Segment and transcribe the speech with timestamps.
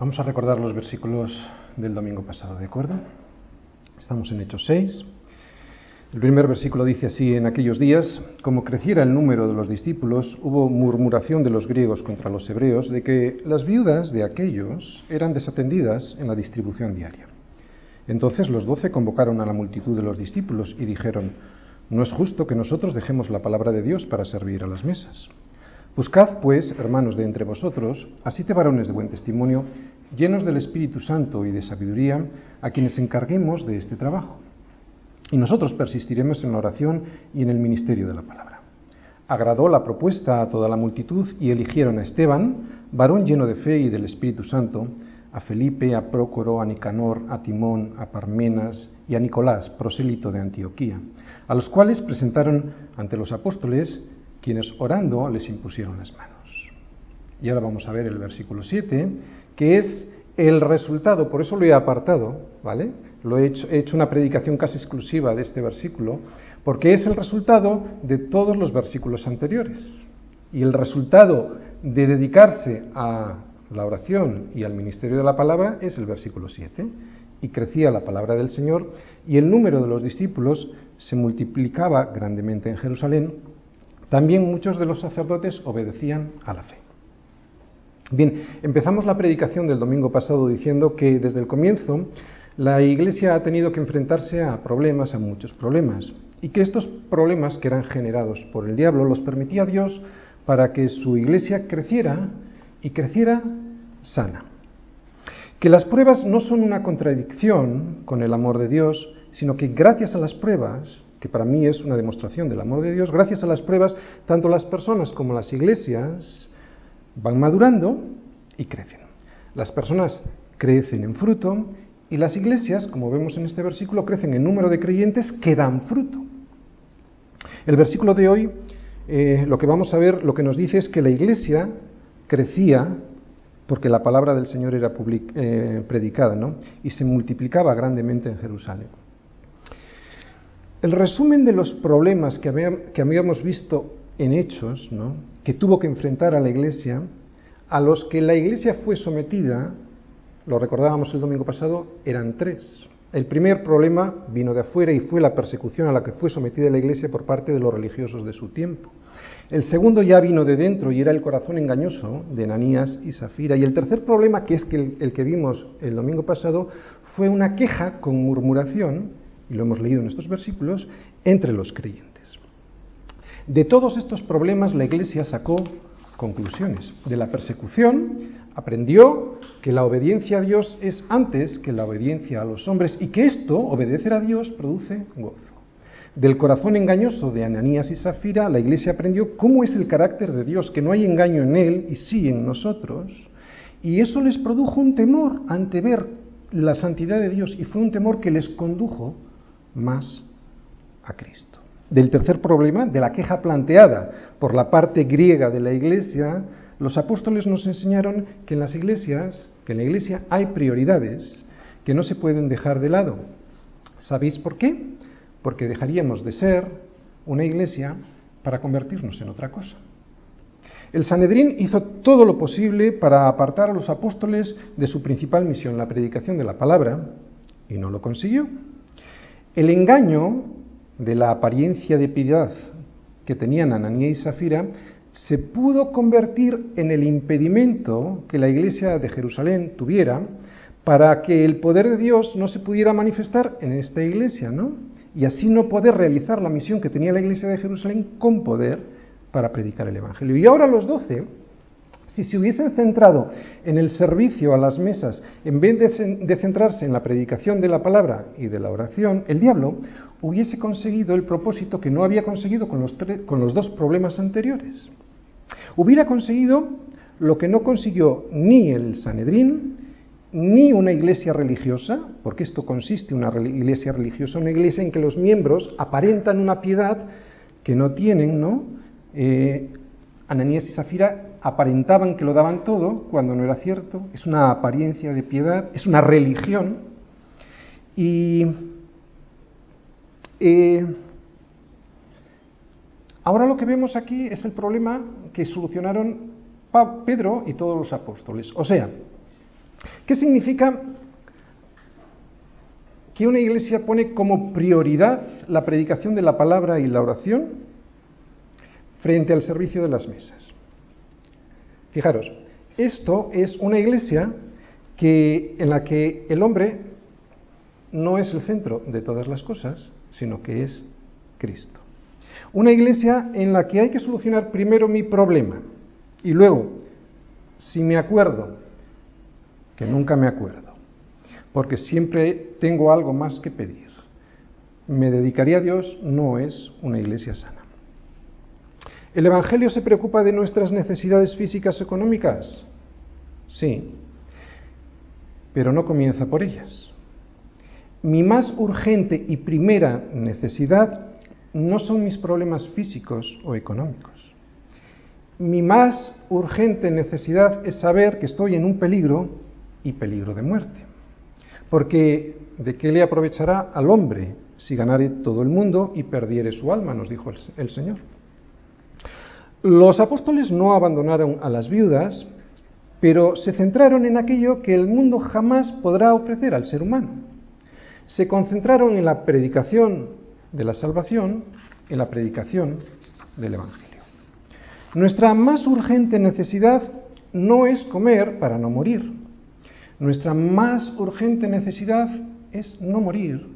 [0.00, 1.30] Vamos a recordar los versículos
[1.76, 2.94] del domingo pasado, ¿de acuerdo?
[3.98, 5.04] Estamos en Hechos 6.
[6.14, 10.38] El primer versículo dice así, en aquellos días, como creciera el número de los discípulos,
[10.40, 15.34] hubo murmuración de los griegos contra los hebreos de que las viudas de aquellos eran
[15.34, 17.26] desatendidas en la distribución diaria.
[18.08, 21.32] Entonces los doce convocaron a la multitud de los discípulos y dijeron,
[21.90, 25.28] no es justo que nosotros dejemos la palabra de Dios para servir a las mesas.
[25.96, 29.64] Buscad, pues, hermanos de entre vosotros, a siete varones de buen testimonio,
[30.16, 32.24] llenos del Espíritu Santo y de sabiduría,
[32.62, 34.36] a quienes encarguemos de este trabajo.
[35.32, 37.02] Y nosotros persistiremos en la oración
[37.34, 38.60] y en el ministerio de la palabra.
[39.26, 43.78] Agradó la propuesta a toda la multitud y eligieron a Esteban, varón lleno de fe
[43.78, 44.86] y del Espíritu Santo,
[45.32, 50.40] a Felipe, a Prócoro, a Nicanor, a Timón, a Parmenas y a Nicolás, prosélito de
[50.40, 51.00] Antioquía,
[51.46, 54.00] a los cuales presentaron ante los apóstoles,
[54.40, 56.70] quienes orando les impusieron las manos.
[57.42, 59.08] Y ahora vamos a ver el versículo 7,
[59.56, 62.90] que es el resultado, por eso lo he apartado, ¿vale?
[63.22, 66.20] Lo he hecho, he hecho una predicación casi exclusiva de este versículo,
[66.64, 69.78] porque es el resultado de todos los versículos anteriores.
[70.52, 73.38] Y el resultado de dedicarse a
[73.70, 76.86] la oración y al ministerio de la palabra es el versículo 7.
[77.42, 78.90] Y crecía la palabra del Señor
[79.26, 83.34] y el número de los discípulos se multiplicaba grandemente en Jerusalén.
[84.10, 86.76] También muchos de los sacerdotes obedecían a la fe.
[88.10, 92.08] Bien, empezamos la predicación del domingo pasado diciendo que desde el comienzo
[92.56, 97.56] la Iglesia ha tenido que enfrentarse a problemas, a muchos problemas, y que estos problemas
[97.58, 100.02] que eran generados por el diablo los permitía Dios
[100.44, 102.30] para que su Iglesia creciera
[102.82, 103.42] y creciera
[104.02, 104.44] sana.
[105.60, 110.16] Que las pruebas no son una contradicción con el amor de Dios, sino que gracias
[110.16, 113.46] a las pruebas, que para mí es una demostración del amor de Dios, gracias a
[113.46, 113.94] las pruebas,
[114.26, 116.50] tanto las personas como las iglesias
[117.14, 118.02] van madurando
[118.56, 119.00] y crecen.
[119.54, 120.20] Las personas
[120.56, 121.66] crecen en fruto
[122.08, 125.82] y las iglesias, como vemos en este versículo, crecen en número de creyentes que dan
[125.82, 126.24] fruto.
[127.66, 128.50] El versículo de hoy,
[129.06, 131.68] eh, lo que vamos a ver, lo que nos dice es que la iglesia
[132.26, 132.96] crecía
[133.66, 134.92] porque la palabra del Señor era
[135.34, 136.56] eh, predicada, ¿no?
[136.82, 138.88] Y se multiplicaba grandemente en Jerusalén.
[140.82, 145.14] El resumen de los problemas que, habíamos visto en Hechos, ¿no?
[145.44, 147.02] que tuvo que enfrentar a la Iglesia,
[147.68, 149.74] a los que la Iglesia fue sometida,
[150.46, 152.88] lo recordábamos el domingo pasado, eran tres.
[153.12, 156.70] El primer problema vino de afuera y fue la persecución a la que fue sometida
[156.70, 158.90] la Iglesia por parte de los religiosos de su tiempo.
[159.50, 163.56] El segundo ya vino de dentro y era el corazón engañoso de Ananías y Zafira.
[163.56, 166.68] Y el tercer problema, que es el, que vimos el domingo pasado,
[167.16, 169.19] fue una queja con murmuración,
[169.50, 170.86] y lo hemos leído en estos versículos,
[171.24, 172.38] entre los creyentes.
[173.46, 175.56] De todos estos problemas la Iglesia sacó
[176.16, 176.92] conclusiones.
[177.04, 182.44] De la persecución aprendió que la obediencia a Dios es antes que la obediencia a
[182.44, 185.36] los hombres y que esto, obedecer a Dios, produce gozo.
[186.14, 190.44] Del corazón engañoso de Ananías y Zafira, la iglesia aprendió cómo es el carácter de
[190.44, 193.12] Dios, que no hay engaño en Él y sí en nosotros.
[193.82, 196.06] Y eso les produjo un temor ante ver
[196.52, 199.14] la santidad de Dios y fue un temor que les condujo
[199.74, 200.24] más
[201.04, 201.58] a Cristo.
[201.88, 206.44] Del tercer problema, de la queja planteada por la parte griega de la iglesia,
[206.78, 211.44] los apóstoles nos enseñaron que en las iglesias, que en la iglesia hay prioridades
[211.84, 213.16] que no se pueden dejar de lado.
[213.98, 214.90] ¿Sabéis por qué?
[215.42, 216.66] porque dejaríamos de ser
[217.26, 217.96] una iglesia
[218.42, 219.76] para convertirnos en otra cosa.
[220.92, 225.78] El Sanedrín hizo todo lo posible para apartar a los apóstoles de su principal misión,
[225.78, 227.10] la predicación de la palabra,
[227.68, 228.48] y no lo consiguió.
[229.54, 230.44] El engaño
[230.98, 232.52] de la apariencia de piedad
[233.24, 234.66] que tenían Ananías y Zafira
[235.12, 240.20] se pudo convertir en el impedimento que la iglesia de Jerusalén tuviera
[240.84, 244.90] para que el poder de Dios no se pudiera manifestar en esta iglesia, ¿no?
[245.14, 248.78] y así no poder realizar la misión que tenía la iglesia de Jerusalén con poder
[249.32, 250.36] para predicar el Evangelio.
[250.36, 251.24] Y ahora los doce,
[252.14, 253.30] si se hubiesen centrado
[253.64, 257.82] en el servicio a las mesas, en vez de, centrarse en la predicación de la
[257.82, 259.76] palabra y de la oración, el diablo
[260.20, 264.88] hubiese conseguido el propósito que no había conseguido con los, dos problemas anteriores.
[265.76, 266.68] Hubiera conseguido
[267.20, 269.76] lo que no consiguió ni el Sanedrín,
[270.32, 275.00] ni una iglesia religiosa, porque esto consiste en una iglesia religiosa, una iglesia en que
[275.00, 276.98] los miembros aparentan una piedad
[277.62, 278.64] que no tienen, ¿no?
[279.14, 279.70] Eh,
[280.28, 285.12] Ananías y Zafira aparentaban que lo daban todo cuando no era cierto, es una apariencia
[285.12, 286.78] de piedad, es una religión.
[287.96, 288.46] Y
[290.38, 290.86] eh,
[293.24, 295.02] ahora lo que vemos aquí es el problema
[295.32, 296.30] que solucionaron
[297.04, 298.52] Pedro y todos los apóstoles.
[298.54, 298.88] O sea,
[300.06, 300.80] ¿Qué significa
[303.14, 307.48] que una iglesia pone como prioridad la predicación de la palabra y la oración
[309.02, 310.38] frente al servicio de las mesas?
[311.92, 312.30] Fijaros,
[312.76, 314.32] esto es una iglesia
[314.96, 316.78] que, en la que el hombre
[317.92, 320.84] no es el centro de todas las cosas, sino que es
[321.38, 321.80] Cristo.
[322.52, 325.60] Una iglesia en la que hay que solucionar primero mi problema
[326.22, 326.78] y luego,
[327.58, 328.56] si me acuerdo,
[329.76, 330.74] que nunca me acuerdo,
[331.52, 333.88] porque siempre tengo algo más que pedir,
[334.86, 337.59] me dedicaría a Dios, no es una iglesia sana.
[339.14, 342.64] ¿El Evangelio se preocupa de nuestras necesidades físicas económicas?
[343.48, 343.92] Sí,
[345.52, 346.90] pero no comienza por ellas.
[348.02, 351.08] Mi más urgente y primera necesidad
[351.52, 354.34] no son mis problemas físicos o económicos.
[355.38, 359.28] Mi más urgente necesidad es saber que estoy en un peligro
[359.82, 360.80] y peligro de muerte.
[361.68, 366.72] Porque ¿de qué le aprovechará al hombre si ganare todo el mundo y perdiere su
[366.72, 366.94] alma?
[366.94, 367.96] nos dijo el, Señor.
[369.62, 372.26] Los apóstoles no abandonaron a las viudas,
[373.00, 377.08] pero se centraron en aquello que el mundo jamás podrá ofrecer al ser humano.
[378.06, 380.08] Se concentraron en la predicación
[380.52, 381.44] de la salvación,
[381.90, 382.78] en la predicación
[383.36, 384.00] del Evangelio.
[384.94, 386.82] Nuestra más urgente necesidad
[387.32, 389.12] no es comer para no morir.
[389.98, 392.08] Nuestra más urgente necesidad
[392.50, 393.46] es no morir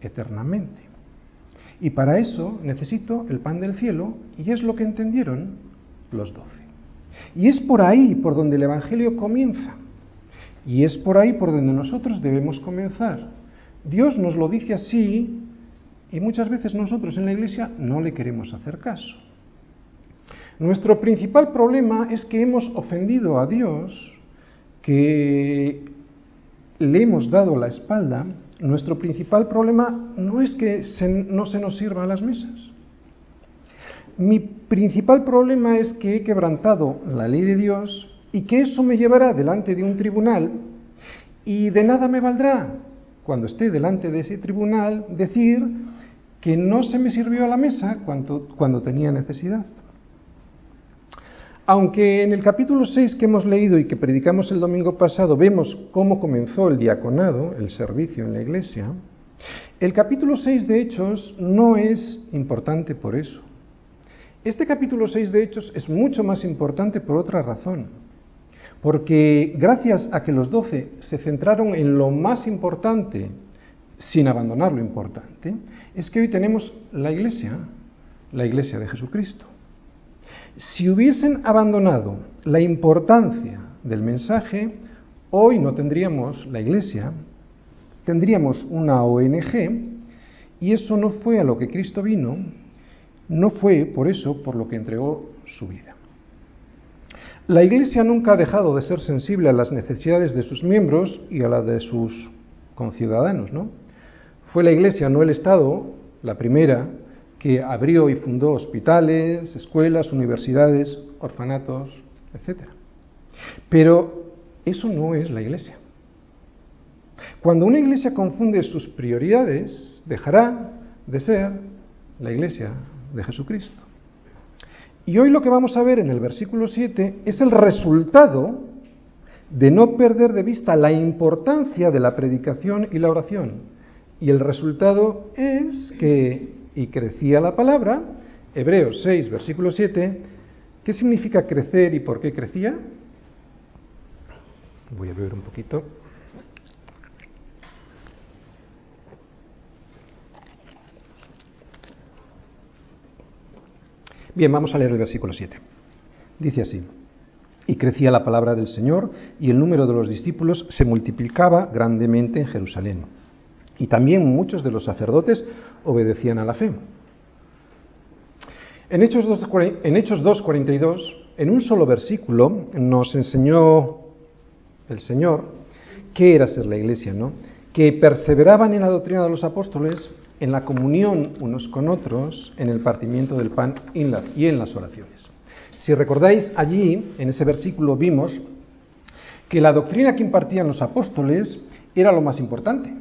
[0.00, 0.87] eternamente.
[1.80, 5.56] Y para eso necesito el pan del cielo y es lo que entendieron
[6.10, 6.62] los doce.
[7.34, 9.76] Y es por ahí por donde el Evangelio comienza.
[10.66, 13.28] Y es por ahí por donde nosotros debemos comenzar.
[13.84, 15.44] Dios nos lo dice así
[16.10, 19.14] y muchas veces nosotros en la iglesia no le queremos hacer caso.
[20.58, 24.12] Nuestro principal problema es que hemos ofendido a Dios,
[24.82, 25.84] que
[26.78, 28.26] le hemos dado la espalda.
[28.60, 30.82] Nuestro principal problema no es que
[31.28, 32.70] no se nos sirva a las mesas.
[34.16, 38.96] Mi principal problema es que he quebrantado la ley de Dios y que eso me
[38.96, 40.50] llevará delante de un tribunal
[41.44, 42.74] y de nada me valdrá
[43.22, 45.64] cuando esté delante de ese tribunal decir
[46.40, 49.64] que no se me sirvió a la mesa cuando, cuando tenía necesidad.
[51.70, 55.76] Aunque en el capítulo 6 que hemos leído y que predicamos el domingo pasado vemos
[55.90, 58.90] cómo comenzó el diaconado, el servicio en la iglesia,
[59.78, 63.42] el capítulo 6 de Hechos no es importante por eso.
[64.44, 67.88] Este capítulo 6 de Hechos es mucho más importante por otra razón.
[68.80, 73.30] Porque gracias a que los doce se centraron en lo más importante
[73.98, 75.54] sin abandonar lo importante,
[75.94, 77.58] es que hoy tenemos la iglesia,
[78.32, 79.44] la iglesia de Jesucristo.
[80.58, 84.74] Si hubiesen abandonado la importancia del mensaje,
[85.30, 87.12] hoy no tendríamos la iglesia,
[88.04, 89.88] tendríamos una ONG,
[90.58, 92.36] y eso no fue a lo que Cristo vino,
[93.28, 95.94] no fue por eso por lo que entregó su vida.
[97.46, 101.42] La Iglesia nunca ha dejado de ser sensible a las necesidades de sus miembros y
[101.42, 102.30] a las de sus
[102.74, 103.70] conciudadanos, ¿no?
[104.52, 105.86] Fue la Iglesia, no el Estado,
[106.22, 106.88] la primera
[107.38, 111.90] que abrió y fundó hospitales, escuelas, universidades, orfanatos,
[112.34, 112.62] etc.
[113.68, 114.32] Pero
[114.64, 115.76] eso no es la Iglesia.
[117.40, 120.72] Cuando una Iglesia confunde sus prioridades, dejará
[121.06, 121.52] de ser
[122.18, 122.72] la Iglesia
[123.14, 123.82] de Jesucristo.
[125.06, 128.60] Y hoy lo que vamos a ver en el versículo 7 es el resultado
[129.50, 133.62] de no perder de vista la importancia de la predicación y la oración.
[134.20, 138.00] Y el resultado es que y crecía la palabra,
[138.54, 140.22] Hebreos 6, versículo 7,
[140.84, 142.78] ¿qué significa crecer y por qué crecía?
[144.96, 145.82] Voy a beber un poquito.
[154.36, 155.58] Bien, vamos a leer el versículo 7.
[156.38, 156.86] Dice así,
[157.66, 162.38] y crecía la palabra del Señor y el número de los discípulos se multiplicaba grandemente
[162.38, 163.04] en Jerusalén.
[163.80, 165.44] Y también muchos de los sacerdotes
[165.84, 166.70] obedecían a la fe.
[168.90, 173.98] En Hechos 2.42, en, en un solo versículo, nos enseñó
[174.88, 175.44] el Señor
[176.14, 177.32] qué era ser la iglesia, ¿no?
[177.72, 180.08] Que perseveraban en la doctrina de los apóstoles,
[180.40, 185.28] en la comunión unos con otros, en el partimiento del pan y en las oraciones.
[185.78, 188.38] Si recordáis, allí, en ese versículo, vimos
[189.48, 191.58] que la doctrina que impartían los apóstoles
[191.94, 192.92] era lo más importante.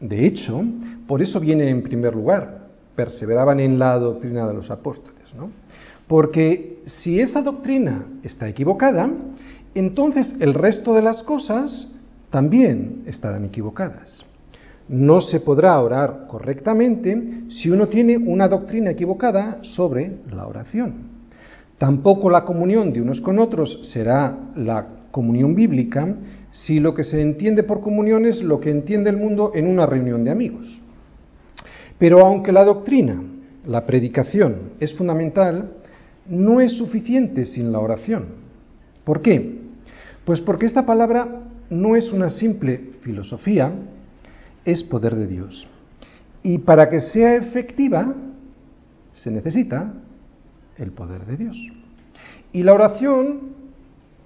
[0.00, 0.62] De hecho,
[1.10, 5.50] por eso viene en primer lugar, perseveraban en la doctrina de los apóstoles, ¿no?
[6.06, 9.10] Porque si esa doctrina está equivocada,
[9.74, 11.88] entonces el resto de las cosas
[12.30, 14.24] también estarán equivocadas.
[14.88, 21.08] No se podrá orar correctamente si uno tiene una doctrina equivocada sobre la oración.
[21.78, 26.06] Tampoco la comunión de unos con otros será la comunión bíblica
[26.52, 29.86] si lo que se entiende por comunión es lo que entiende el mundo en una
[29.86, 30.80] reunión de amigos.
[32.00, 33.22] Pero aunque la doctrina,
[33.66, 35.70] la predicación es fundamental,
[36.26, 38.24] no es suficiente sin la oración.
[39.04, 39.58] ¿Por qué?
[40.24, 43.72] Pues porque esta palabra no es una simple filosofía,
[44.64, 45.68] es poder de Dios.
[46.42, 48.14] Y para que sea efectiva,
[49.12, 49.92] se necesita
[50.78, 51.56] el poder de Dios.
[52.52, 53.40] Y la oración,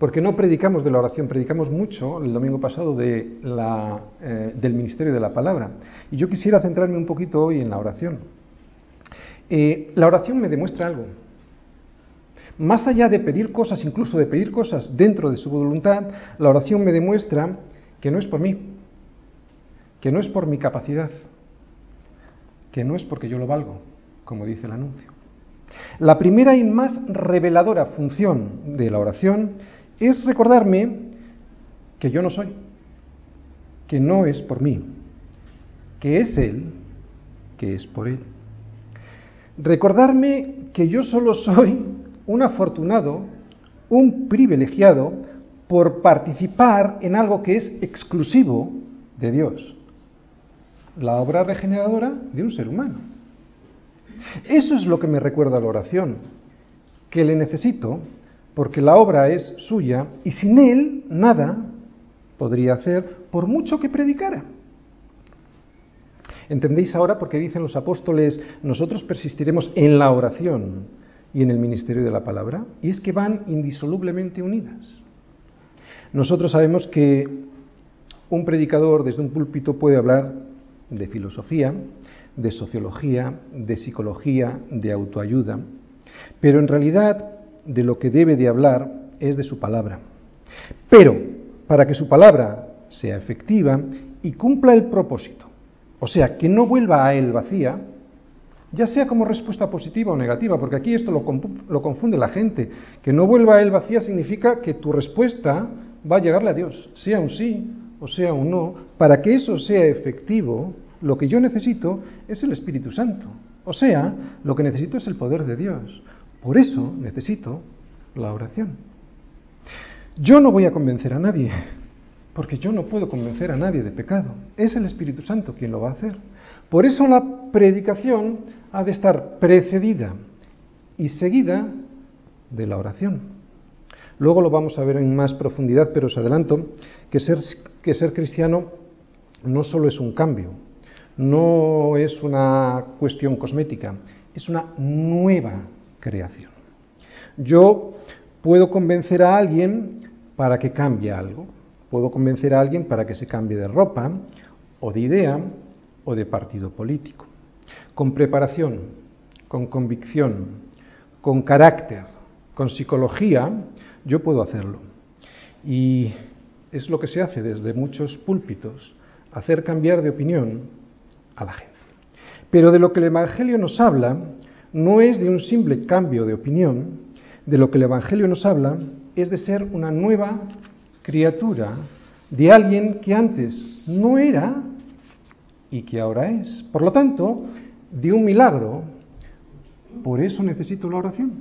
[0.05, 5.19] porque no predicamos de la oración, predicamos mucho el domingo pasado eh, del ministerio de
[5.19, 5.71] la palabra.
[6.11, 8.19] Y yo quisiera centrarme un poquito hoy en la oración.
[9.49, 11.07] Eh, la oración me demuestra algo.
[12.59, 16.05] Más allá de pedir cosas, incluso de pedir cosas dentro de su voluntad,
[16.37, 17.57] la oración me demuestra
[18.03, 18.59] que no es por mí,
[20.03, 21.11] que no es por mi capacidad,
[22.71, 23.79] que no es porque yo lo valgo,
[24.27, 25.15] como dice el anuncio.
[25.99, 29.53] La primera y más reveladora función de la oración
[30.01, 30.99] es recordarme
[31.99, 32.49] que yo no soy,
[33.87, 34.81] que no es por mí,
[36.01, 36.65] que es Él,
[37.57, 38.19] que es por Él.
[39.57, 41.85] Recordarme que yo solo soy
[42.27, 43.27] un afortunado,
[43.89, 45.13] un privilegiado
[45.69, 48.73] por participar en algo que es exclusivo
[49.19, 49.75] de Dios
[50.97, 52.95] la obra regeneradora de un ser humano.
[54.45, 56.17] Eso es lo que me recuerda la oración,
[57.11, 58.01] que le necesito
[58.55, 61.57] porque la obra es suya y sin él nada
[62.39, 64.45] podría hacer por mucho que predicara.
[66.49, 70.87] ¿Entendéis ahora por qué dicen los apóstoles, nosotros persistiremos en la oración
[71.33, 72.65] y en el ministerio de la palabra?
[72.83, 75.01] Y es que van indisolublemente unidas.
[76.13, 77.29] Nosotros sabemos que
[78.31, 80.33] un predicador desde un púlpito puede hablar
[80.91, 81.75] de filosofía,
[82.37, 85.61] de sociología, de psicología, de autoayuda,
[86.41, 87.34] pero en realidad
[87.67, 88.91] de lo que debe de hablar
[89.21, 89.99] es de su palabra.
[90.89, 91.17] Pero
[91.67, 93.81] para que su palabra sea efectiva
[94.23, 95.47] y cumpla el propósito,
[96.01, 97.79] o sea, que no vuelva a él vacía,
[98.73, 102.71] ya sea como respuesta positiva o negativa, porque aquí esto lo, confunde la gente.
[103.03, 105.67] Que no vuelva a él vacía significa que tu respuesta
[106.11, 108.75] va a llegarle a Dios, sea un sí o sea un no.
[108.99, 113.29] Para que eso sea efectivo, lo que yo necesito es el Espíritu Santo.
[113.65, 116.03] O sea, lo que necesito es el poder de Dios.
[116.45, 117.63] Por eso necesito
[118.15, 118.77] la oración.
[120.17, 121.51] Yo no voy a convencer a nadie,
[122.35, 124.35] porque yo no puedo convencer a nadie de pecado.
[124.55, 126.15] Es el Espíritu Santo quien lo va a hacer.
[126.69, 128.41] Por eso la predicación
[128.73, 130.13] ha de estar precedida
[130.99, 131.67] y seguida
[132.51, 133.23] de la oración.
[134.19, 136.75] Luego lo vamos a ver en más profundidad, pero os adelanto
[137.11, 137.39] que ser,
[137.81, 138.67] que ser cristiano
[139.45, 140.51] no solo es un cambio,
[141.17, 143.95] no es una cuestión cosmética,
[144.35, 145.63] es una nueva
[146.05, 146.51] creación.
[147.39, 147.95] Yo
[148.43, 151.47] puedo convencer a alguien para que cambie algo,
[151.91, 154.13] puedo convencer a alguien para que se cambie de ropa
[154.81, 155.41] o de idea
[156.05, 157.27] o de partido político.
[157.95, 158.81] Con preparación,
[159.49, 160.65] con convicción,
[161.23, 162.05] con carácter,
[162.55, 163.51] con psicología,
[164.05, 164.81] yo puedo hacerlo.
[165.65, 166.13] Y
[166.71, 168.95] es lo que se hace desde muchos púlpitos,
[169.33, 170.69] hacer cambiar de opinión
[171.35, 171.73] a la gente.
[172.51, 174.19] Pero de lo que el Evangelio nos habla
[174.75, 176.99] no es de un simple cambio de opinión,
[177.47, 178.77] de lo que el Evangelio nos habla
[179.15, 180.43] es de ser una nueva
[181.03, 181.77] criatura,
[182.29, 184.63] de alguien que antes no era
[185.71, 186.65] y que ahora es.
[186.73, 187.45] Por lo tanto,
[187.93, 188.83] de un milagro,
[190.03, 191.33] por eso necesito la oración.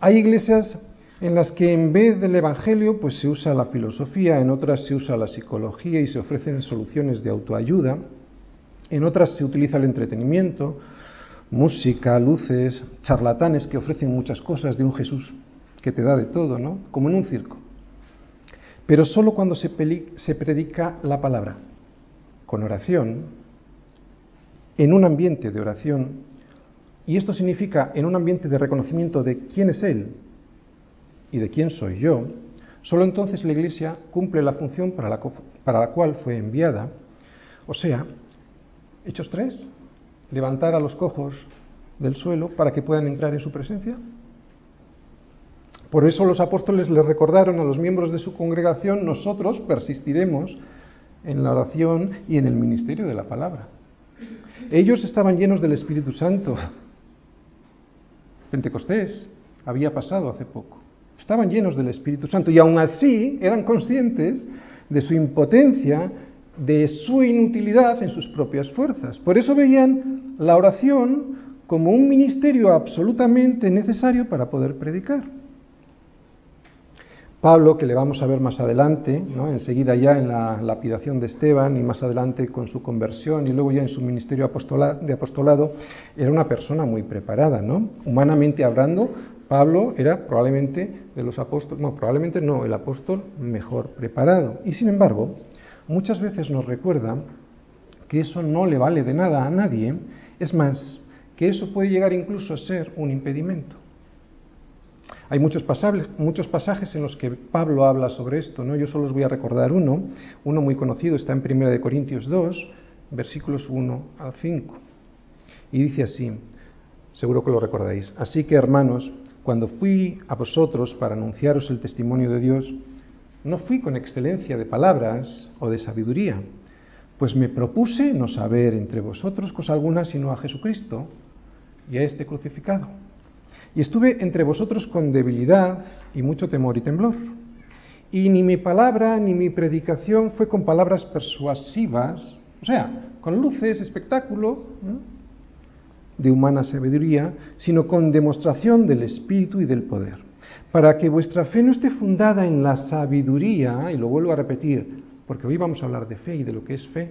[0.00, 0.78] Hay iglesias
[1.20, 4.94] en las que en vez del Evangelio pues se usa la filosofía, en otras se
[4.94, 7.98] usa la psicología y se ofrecen soluciones de autoayuda,
[8.88, 10.78] en otras se utiliza el entretenimiento,
[11.50, 15.32] música, luces, charlatanes que ofrecen muchas cosas de un Jesús
[15.82, 16.78] que te da de todo, ¿no?
[16.90, 17.56] Como en un circo.
[18.86, 19.70] Pero solo cuando se,
[20.16, 21.56] se predica la palabra,
[22.46, 23.26] con oración,
[24.76, 26.24] en un ambiente de oración,
[27.06, 30.14] y esto significa en un ambiente de reconocimiento de quién es Él
[31.32, 32.26] y de quién soy yo,
[32.82, 35.20] solo entonces la Iglesia cumple la función para la,
[35.64, 36.90] para la cual fue enviada,
[37.66, 38.04] o sea,
[39.04, 39.68] Hechos 3,
[40.30, 41.34] levantar a los cojos
[41.98, 43.96] del suelo para que puedan entrar en su presencia.
[45.90, 50.56] Por eso los apóstoles les recordaron a los miembros de su congregación, nosotros persistiremos
[51.24, 53.68] en la oración y en el ministerio de la palabra.
[54.70, 56.56] Ellos estaban llenos del Espíritu Santo.
[58.50, 59.28] Pentecostés
[59.64, 60.78] había pasado hace poco.
[61.18, 64.48] estaban llenos del Espíritu Santo y aún así eran conscientes
[64.88, 66.10] de su impotencia,
[66.60, 69.18] de su inutilidad en sus propias fuerzas.
[69.18, 75.22] Por eso veían la oración como un ministerio absolutamente necesario para poder predicar.
[77.40, 79.50] Pablo, que le vamos a ver más adelante, ¿no?
[79.50, 83.72] enseguida ya en la lapidación de Esteban y más adelante con su conversión y luego
[83.72, 84.50] ya en su ministerio
[85.00, 85.72] de apostolado,
[86.18, 87.88] era una persona muy preparada, ¿no?
[88.04, 89.08] Humanamente hablando,
[89.48, 94.60] Pablo era probablemente de los apóstoles, no, probablemente no, el apóstol mejor preparado.
[94.66, 95.36] Y sin embargo,
[95.90, 97.16] muchas veces nos recuerda
[98.06, 99.92] que eso no le vale de nada a nadie,
[100.38, 101.00] es más,
[101.36, 103.74] que eso puede llegar incluso a ser un impedimento.
[105.28, 108.76] Hay muchos pasajes, muchos pasajes en los que Pablo habla sobre esto, ¿no?
[108.76, 110.04] Yo solo os voy a recordar uno,
[110.44, 112.68] uno muy conocido, está en 1 Corintios 2,
[113.10, 114.78] versículos 1 al 5.
[115.72, 116.30] Y dice así,
[117.12, 119.10] seguro que lo recordáis, así que hermanos,
[119.42, 122.72] cuando fui a vosotros para anunciaros el testimonio de Dios,
[123.44, 126.36] no fui con excelencia de palabras o de sabiduría,
[127.18, 131.06] pues me propuse no saber entre vosotros cosa alguna sino a Jesucristo
[131.90, 132.88] y a este crucificado.
[133.74, 137.14] Y estuve entre vosotros con debilidad y mucho temor y temblor.
[138.12, 143.80] Y ni mi palabra ni mi predicación fue con palabras persuasivas, o sea, con luces,
[143.80, 144.64] espectáculo,
[146.18, 150.18] de humana sabiduría, sino con demostración del Espíritu y del poder,
[150.72, 155.02] para que vuestra fe no esté fundada en la sabiduría, y lo vuelvo a repetir,
[155.26, 157.10] porque hoy vamos a hablar de fe y de lo que es fe,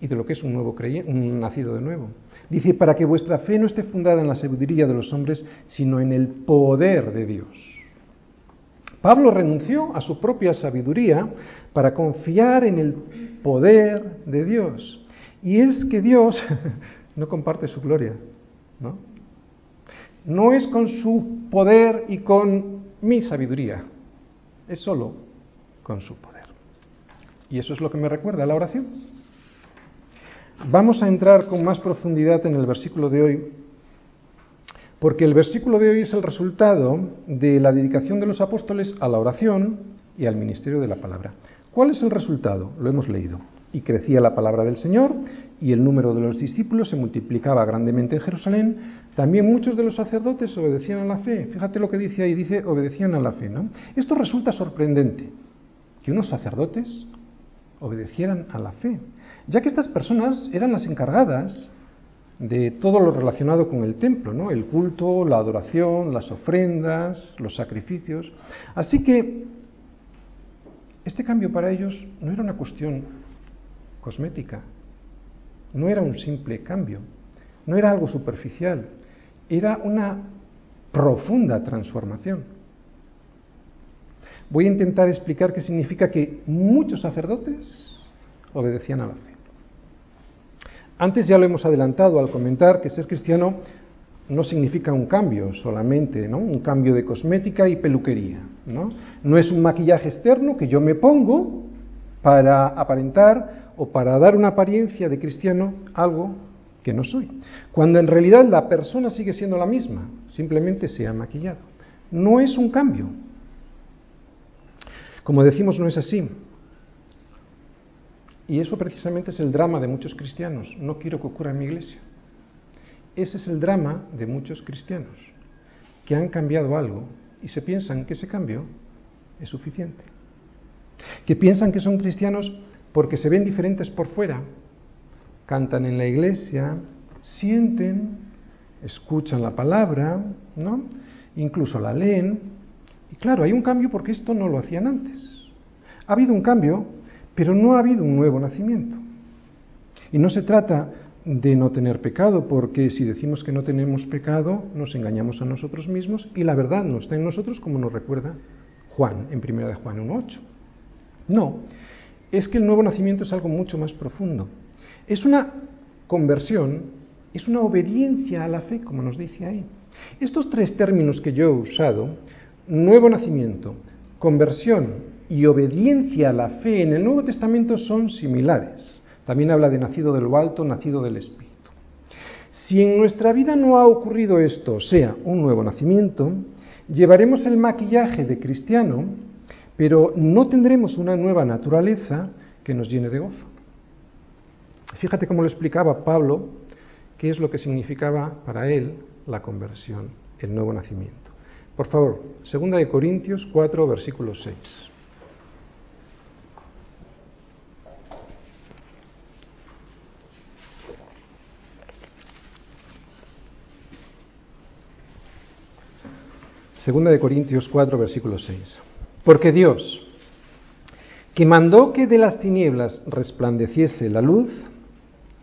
[0.00, 2.08] y de lo que es un nuevo creyente, un nacido de nuevo.
[2.48, 6.00] Dice, para que vuestra fe no esté fundada en la sabiduría de los hombres, sino
[6.00, 7.80] en el poder de Dios.
[9.00, 11.28] Pablo renunció a su propia sabiduría
[11.72, 12.92] para confiar en el
[13.42, 15.04] poder de Dios.
[15.42, 16.42] Y es que Dios
[17.16, 18.14] no comparte su gloria,
[18.78, 19.09] ¿no?
[20.24, 23.84] No es con su poder y con mi sabiduría,
[24.68, 25.12] es solo
[25.82, 26.44] con su poder.
[27.48, 28.86] Y eso es lo que me recuerda a la oración.
[30.70, 33.52] Vamos a entrar con más profundidad en el versículo de hoy,
[34.98, 39.08] porque el versículo de hoy es el resultado de la dedicación de los apóstoles a
[39.08, 39.78] la oración
[40.18, 41.32] y al ministerio de la palabra.
[41.72, 42.72] ¿Cuál es el resultado?
[42.78, 43.40] Lo hemos leído.
[43.72, 45.14] Y crecía la palabra del Señor
[45.60, 48.99] y el número de los discípulos se multiplicaba grandemente en Jerusalén.
[49.14, 51.46] También muchos de los sacerdotes obedecían a la fe.
[51.52, 53.68] Fíjate lo que dice ahí, dice obedecían a la fe, ¿no?
[53.96, 55.28] Esto resulta sorprendente,
[56.02, 57.06] que unos sacerdotes
[57.80, 58.98] obedecieran a la fe
[59.50, 61.70] ya que estas personas eran las encargadas
[62.38, 64.50] de todo lo relacionado con el templo, ¿no?
[64.50, 68.32] el culto, la adoración, las ofrendas, los sacrificios.
[68.74, 69.44] Así que
[71.04, 73.02] este cambio para ellos no era una cuestión
[74.00, 74.60] cosmética,
[75.74, 77.00] no era un simple cambio,
[77.66, 78.86] no era algo superficial,
[79.50, 80.16] era una
[80.92, 82.44] profunda transformación.
[84.48, 88.00] Voy a intentar explicar qué significa que muchos sacerdotes
[88.54, 89.30] obedecían a la fe.
[90.98, 93.54] Antes ya lo hemos adelantado al comentar que ser cristiano
[94.28, 96.38] no significa un cambio solamente, ¿no?
[96.38, 98.90] Un cambio de cosmética y peluquería, ¿no?
[99.24, 101.64] No es un maquillaje externo que yo me pongo
[102.22, 106.34] para aparentar o para dar una apariencia de cristiano algo
[106.82, 107.28] que no soy.
[107.72, 111.58] Cuando en realidad la persona sigue siendo la misma, simplemente se ha maquillado.
[112.10, 113.08] No es un cambio.
[115.22, 116.28] Como decimos, no es así.
[118.48, 120.68] Y eso precisamente es el drama de muchos cristianos.
[120.78, 122.00] No quiero que ocurra en mi iglesia.
[123.14, 125.16] Ese es el drama de muchos cristianos,
[126.04, 127.04] que han cambiado algo
[127.42, 128.64] y se piensan que ese cambio
[129.40, 130.02] es suficiente.
[131.26, 132.52] Que piensan que son cristianos
[132.92, 134.42] porque se ven diferentes por fuera,
[135.50, 136.76] cantan en la iglesia,
[137.20, 138.18] sienten,
[138.82, 140.84] escuchan la palabra, ¿no?
[141.34, 142.38] Incluso la leen.
[143.10, 145.50] Y claro, hay un cambio porque esto no lo hacían antes.
[146.06, 146.86] Ha habido un cambio
[147.34, 148.98] pero no ha habido un nuevo nacimiento.
[150.12, 150.90] Y no se trata
[151.24, 155.88] de no tener pecado, porque si decimos que no tenemos pecado, nos engañamos a nosotros
[155.88, 158.34] mismos y la verdad no está en nosotros, como nos recuerda
[158.90, 160.38] Juan en 1 de Juan 1.8.
[161.28, 161.60] No,
[162.30, 164.48] es que el nuevo nacimiento es algo mucho más profundo.
[165.10, 165.52] Es una
[166.06, 166.82] conversión,
[167.34, 169.64] es una obediencia a la fe, como nos dice ahí.
[170.20, 172.10] Estos tres términos que yo he usado,
[172.68, 173.74] nuevo nacimiento,
[174.20, 179.00] conversión y obediencia a la fe en el Nuevo Testamento son similares.
[179.26, 181.72] También habla de nacido de lo alto, nacido del Espíritu.
[182.52, 186.30] Si en nuestra vida no ha ocurrido esto, o sea, un nuevo nacimiento,
[186.88, 189.06] llevaremos el maquillaje de cristiano,
[189.76, 192.30] pero no tendremos una nueva naturaleza
[192.62, 193.49] que nos llene de gozo.
[195.00, 196.50] Fíjate cómo lo explicaba Pablo,
[197.16, 201.30] qué es lo que significaba para él la conversión, el nuevo nacimiento.
[201.74, 204.54] Por favor, segunda de Corintios 4, versículo 6.
[216.84, 218.78] Segunda de Corintios 4, versículo 6.
[219.24, 220.06] Porque Dios,
[221.34, 224.50] que mandó que de las tinieblas resplandeciese la luz,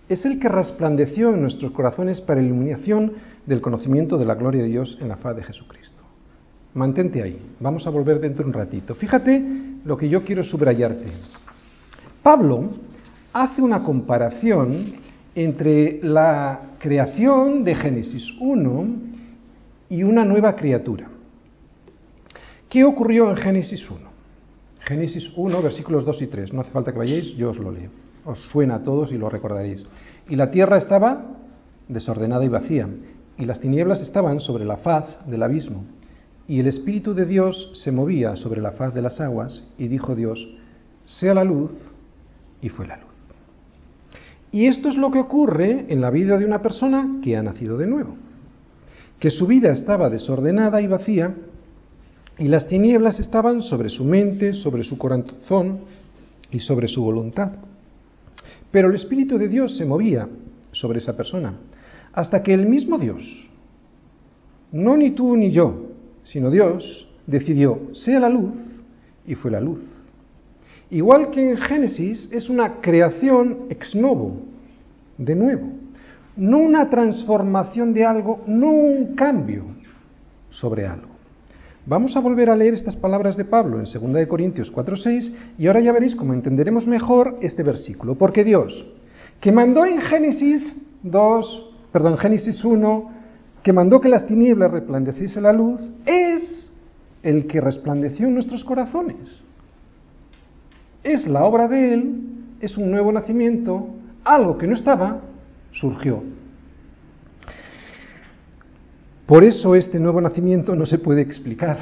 [0.09, 3.13] es el que resplandeció en nuestros corazones para iluminación
[3.45, 6.03] del conocimiento de la gloria de Dios en la faz de Jesucristo.
[6.73, 8.95] Mantente ahí, vamos a volver dentro de un ratito.
[8.95, 9.43] Fíjate
[9.83, 11.07] lo que yo quiero subrayarte.
[12.21, 12.69] Pablo
[13.33, 14.93] hace una comparación
[15.35, 18.85] entre la creación de Génesis 1
[19.89, 21.09] y una nueva criatura.
[22.69, 23.99] ¿Qué ocurrió en Génesis 1?
[24.79, 26.53] Génesis 1, versículos 2 y 3.
[26.53, 27.89] No hace falta que vayáis, yo os lo leo.
[28.27, 29.85] Os suena a todos y lo recordaréis.
[30.27, 31.37] Y la tierra estaba
[31.87, 32.89] desordenada y vacía,
[33.37, 35.85] y las tinieblas estaban sobre la faz del abismo.
[36.45, 40.13] Y el Espíritu de Dios se movía sobre la faz de las aguas, y dijo
[40.13, 40.45] Dios,
[41.05, 41.71] sea la luz,
[42.61, 43.07] y fue la luz.
[44.51, 47.77] Y esto es lo que ocurre en la vida de una persona que ha nacido
[47.77, 48.15] de nuevo,
[49.19, 51.33] que su vida estaba desordenada y vacía,
[52.37, 55.79] y las tinieblas estaban sobre su mente, sobre su corazón
[56.51, 57.53] y sobre su voluntad.
[58.71, 60.27] Pero el Espíritu de Dios se movía
[60.71, 61.53] sobre esa persona,
[62.13, 63.23] hasta que el mismo Dios,
[64.71, 65.87] no ni tú ni yo,
[66.23, 68.53] sino Dios, decidió, sea la luz,
[69.25, 69.79] y fue la luz.
[70.89, 74.41] Igual que en Génesis es una creación ex novo,
[75.17, 75.67] de nuevo,
[76.35, 79.63] no una transformación de algo, no un cambio
[80.49, 81.16] sobre algo.
[81.87, 85.79] Vamos a volver a leer estas palabras de Pablo en 2 Corintios 4:6 y ahora
[85.79, 88.15] ya veréis cómo entenderemos mejor este versículo.
[88.15, 88.85] Porque Dios,
[89.39, 93.09] que mandó en Génesis 2, perdón, Génesis 1,
[93.63, 96.73] que mandó que las tinieblas resplandeciese la luz, es
[97.23, 99.15] el que resplandeció en nuestros corazones.
[101.05, 102.21] Es la obra de Él,
[102.59, 103.87] es un nuevo nacimiento,
[104.25, 105.21] algo que no estaba,
[105.71, 106.21] surgió.
[109.27, 111.77] Por eso este nuevo nacimiento no se puede explicar,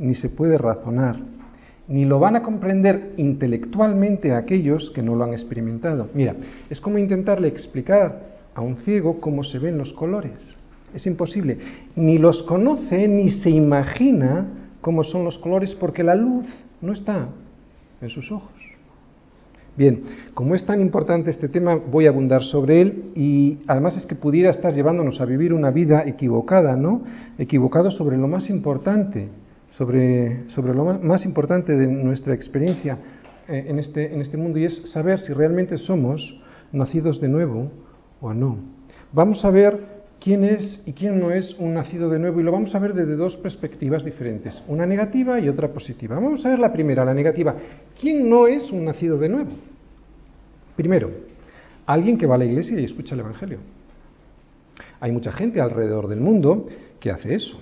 [0.00, 1.14] ni se puede razonar,
[1.86, 6.08] ni lo van a comprender intelectualmente aquellos que no lo han experimentado.
[6.12, 6.34] Mira,
[6.68, 10.32] es como intentarle explicar a un ciego cómo se ven los colores.
[10.92, 11.56] Es imposible.
[11.94, 14.48] Ni los conoce ni se imagina
[14.80, 16.46] cómo son los colores porque la luz
[16.80, 17.28] no está
[18.02, 18.69] en sus ojos.
[19.76, 20.02] Bien,
[20.34, 24.14] como es tan importante este tema, voy a abundar sobre él y además es que
[24.14, 27.02] pudiera estar llevándonos a vivir una vida equivocada, ¿no?
[27.38, 29.28] Equivocado sobre lo más importante,
[29.72, 32.98] sobre, sobre lo más importante de nuestra experiencia
[33.48, 36.40] eh, en, este, en este mundo y es saber si realmente somos
[36.72, 37.70] nacidos de nuevo
[38.20, 38.58] o no.
[39.12, 42.52] Vamos a ver quién es y quién no es un nacido de nuevo y lo
[42.52, 46.16] vamos a ver desde dos perspectivas diferentes, una negativa y otra positiva.
[46.16, 47.54] Vamos a ver la primera, la negativa.
[47.98, 49.50] ¿Quién no es un nacido de nuevo?
[50.76, 51.10] Primero,
[51.86, 53.58] alguien que va a la iglesia y escucha el Evangelio.
[55.00, 56.66] Hay mucha gente alrededor del mundo
[57.00, 57.58] que hace eso.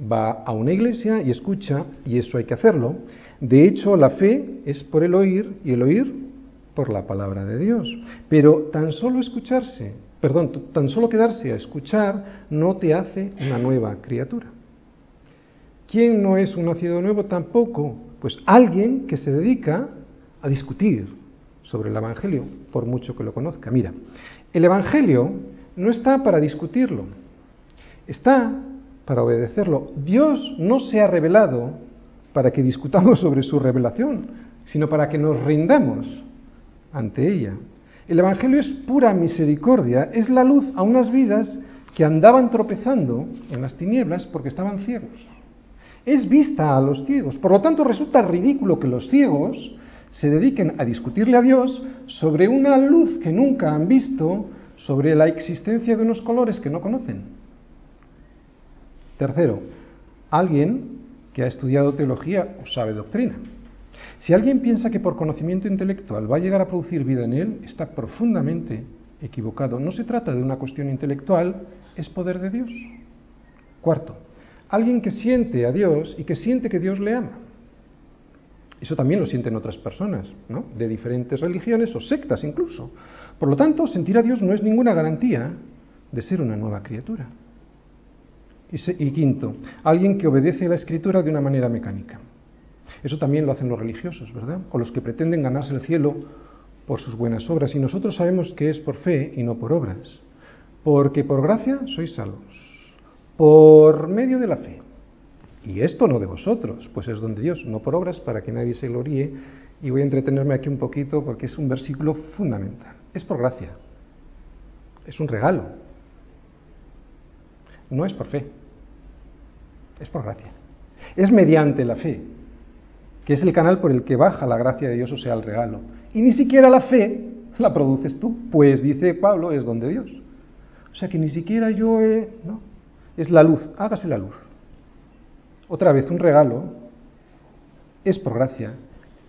[0.00, 2.96] Va a una iglesia y escucha, y eso hay que hacerlo.
[3.40, 6.14] De hecho, la fe es por el oír y el oír
[6.74, 7.88] por la palabra de Dios.
[8.28, 13.96] Pero tan solo escucharse, perdón, tan solo quedarse a escuchar no te hace una nueva
[14.00, 14.46] criatura.
[15.90, 17.96] ¿Quién no es un nacido nuevo tampoco?
[18.20, 19.88] Pues alguien que se dedica
[20.42, 21.06] a discutir,
[21.68, 23.70] sobre el Evangelio, por mucho que lo conozca.
[23.70, 23.92] Mira,
[24.54, 25.32] el Evangelio
[25.76, 27.04] no está para discutirlo,
[28.06, 28.52] está
[29.04, 29.92] para obedecerlo.
[29.96, 31.72] Dios no se ha revelado
[32.32, 34.28] para que discutamos sobre su revelación,
[34.66, 36.06] sino para que nos rindamos
[36.92, 37.54] ante ella.
[38.08, 41.58] El Evangelio es pura misericordia, es la luz a unas vidas
[41.94, 45.10] que andaban tropezando en las tinieblas porque estaban ciegos.
[46.06, 47.36] Es vista a los ciegos.
[47.36, 49.76] Por lo tanto, resulta ridículo que los ciegos
[50.10, 55.28] se dediquen a discutirle a Dios sobre una luz que nunca han visto, sobre la
[55.28, 57.24] existencia de unos colores que no conocen.
[59.18, 59.60] Tercero,
[60.30, 60.98] alguien
[61.34, 63.34] que ha estudiado teología o sabe doctrina.
[64.20, 67.60] Si alguien piensa que por conocimiento intelectual va a llegar a producir vida en él,
[67.64, 68.84] está profundamente
[69.22, 69.78] equivocado.
[69.78, 72.70] No se trata de una cuestión intelectual, es poder de Dios.
[73.80, 74.16] Cuarto,
[74.68, 77.30] alguien que siente a Dios y que siente que Dios le ama.
[78.80, 80.28] Eso también lo sienten otras personas.
[80.76, 82.90] De diferentes religiones o sectas incluso.
[83.38, 85.52] Por lo tanto, sentir a Dios no es ninguna garantía
[86.10, 87.26] de ser una nueva criatura.
[88.70, 92.20] Y, quinto, alguien que obedece a la escritura de una manera mecánica.
[93.02, 94.60] Eso también lo hacen los religiosos, ¿verdad?
[94.70, 96.16] O los que pretenden ganarse el cielo
[96.86, 97.74] por sus buenas obras.
[97.74, 100.20] Y nosotros sabemos que es por fe y no por obras.
[100.82, 102.40] Porque por gracia sois salvos.
[103.36, 104.80] Por medio de la fe.
[105.64, 108.74] Y esto no de vosotros, pues es donde Dios, no por obras para que nadie
[108.74, 109.32] se gloríe.
[109.82, 112.96] Y voy a entretenerme aquí un poquito porque es un versículo fundamental.
[113.14, 113.70] Es por gracia.
[115.06, 115.64] Es un regalo.
[117.90, 118.46] No es por fe.
[120.00, 120.52] Es por gracia.
[121.16, 122.20] Es mediante la fe,
[123.28, 125.42] que es el canal por el que baja la gracia de Dios, o sea, el
[125.42, 125.80] regalo.
[126.14, 127.26] Y ni siquiera la fe
[127.58, 130.10] la produces tú, pues dice Pablo, es don de Dios.
[130.90, 132.30] O sea que ni siquiera yo he...
[132.46, 132.60] ¿no?
[133.18, 134.34] Es la luz, hágase la luz.
[135.68, 136.72] Otra vez, un regalo
[138.02, 138.72] es por gracia,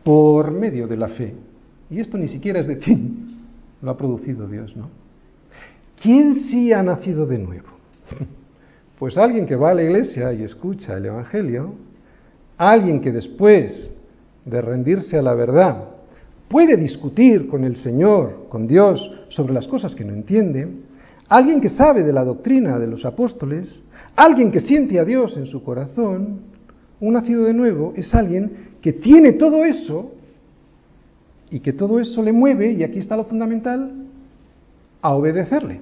[0.06, 1.36] por medio de la fe.
[1.90, 2.98] Y esto ni siquiera es de ti,
[3.82, 4.88] lo ha producido Dios, ¿no?
[6.02, 7.68] ¿Quién sí ha nacido de nuevo?
[8.98, 11.74] Pues alguien que va a la iglesia y escucha el Evangelio,
[12.60, 13.90] alguien que después
[14.44, 15.86] de rendirse a la verdad
[16.50, 20.68] puede discutir con el Señor, con Dios, sobre las cosas que no entiende,
[21.30, 23.82] alguien que sabe de la doctrina de los apóstoles,
[24.16, 26.42] alguien que siente a Dios en su corazón,
[27.00, 30.12] un nacido de nuevo es alguien que tiene todo eso
[31.50, 33.92] y que todo eso le mueve, y aquí está lo fundamental,
[35.02, 35.80] a obedecerle.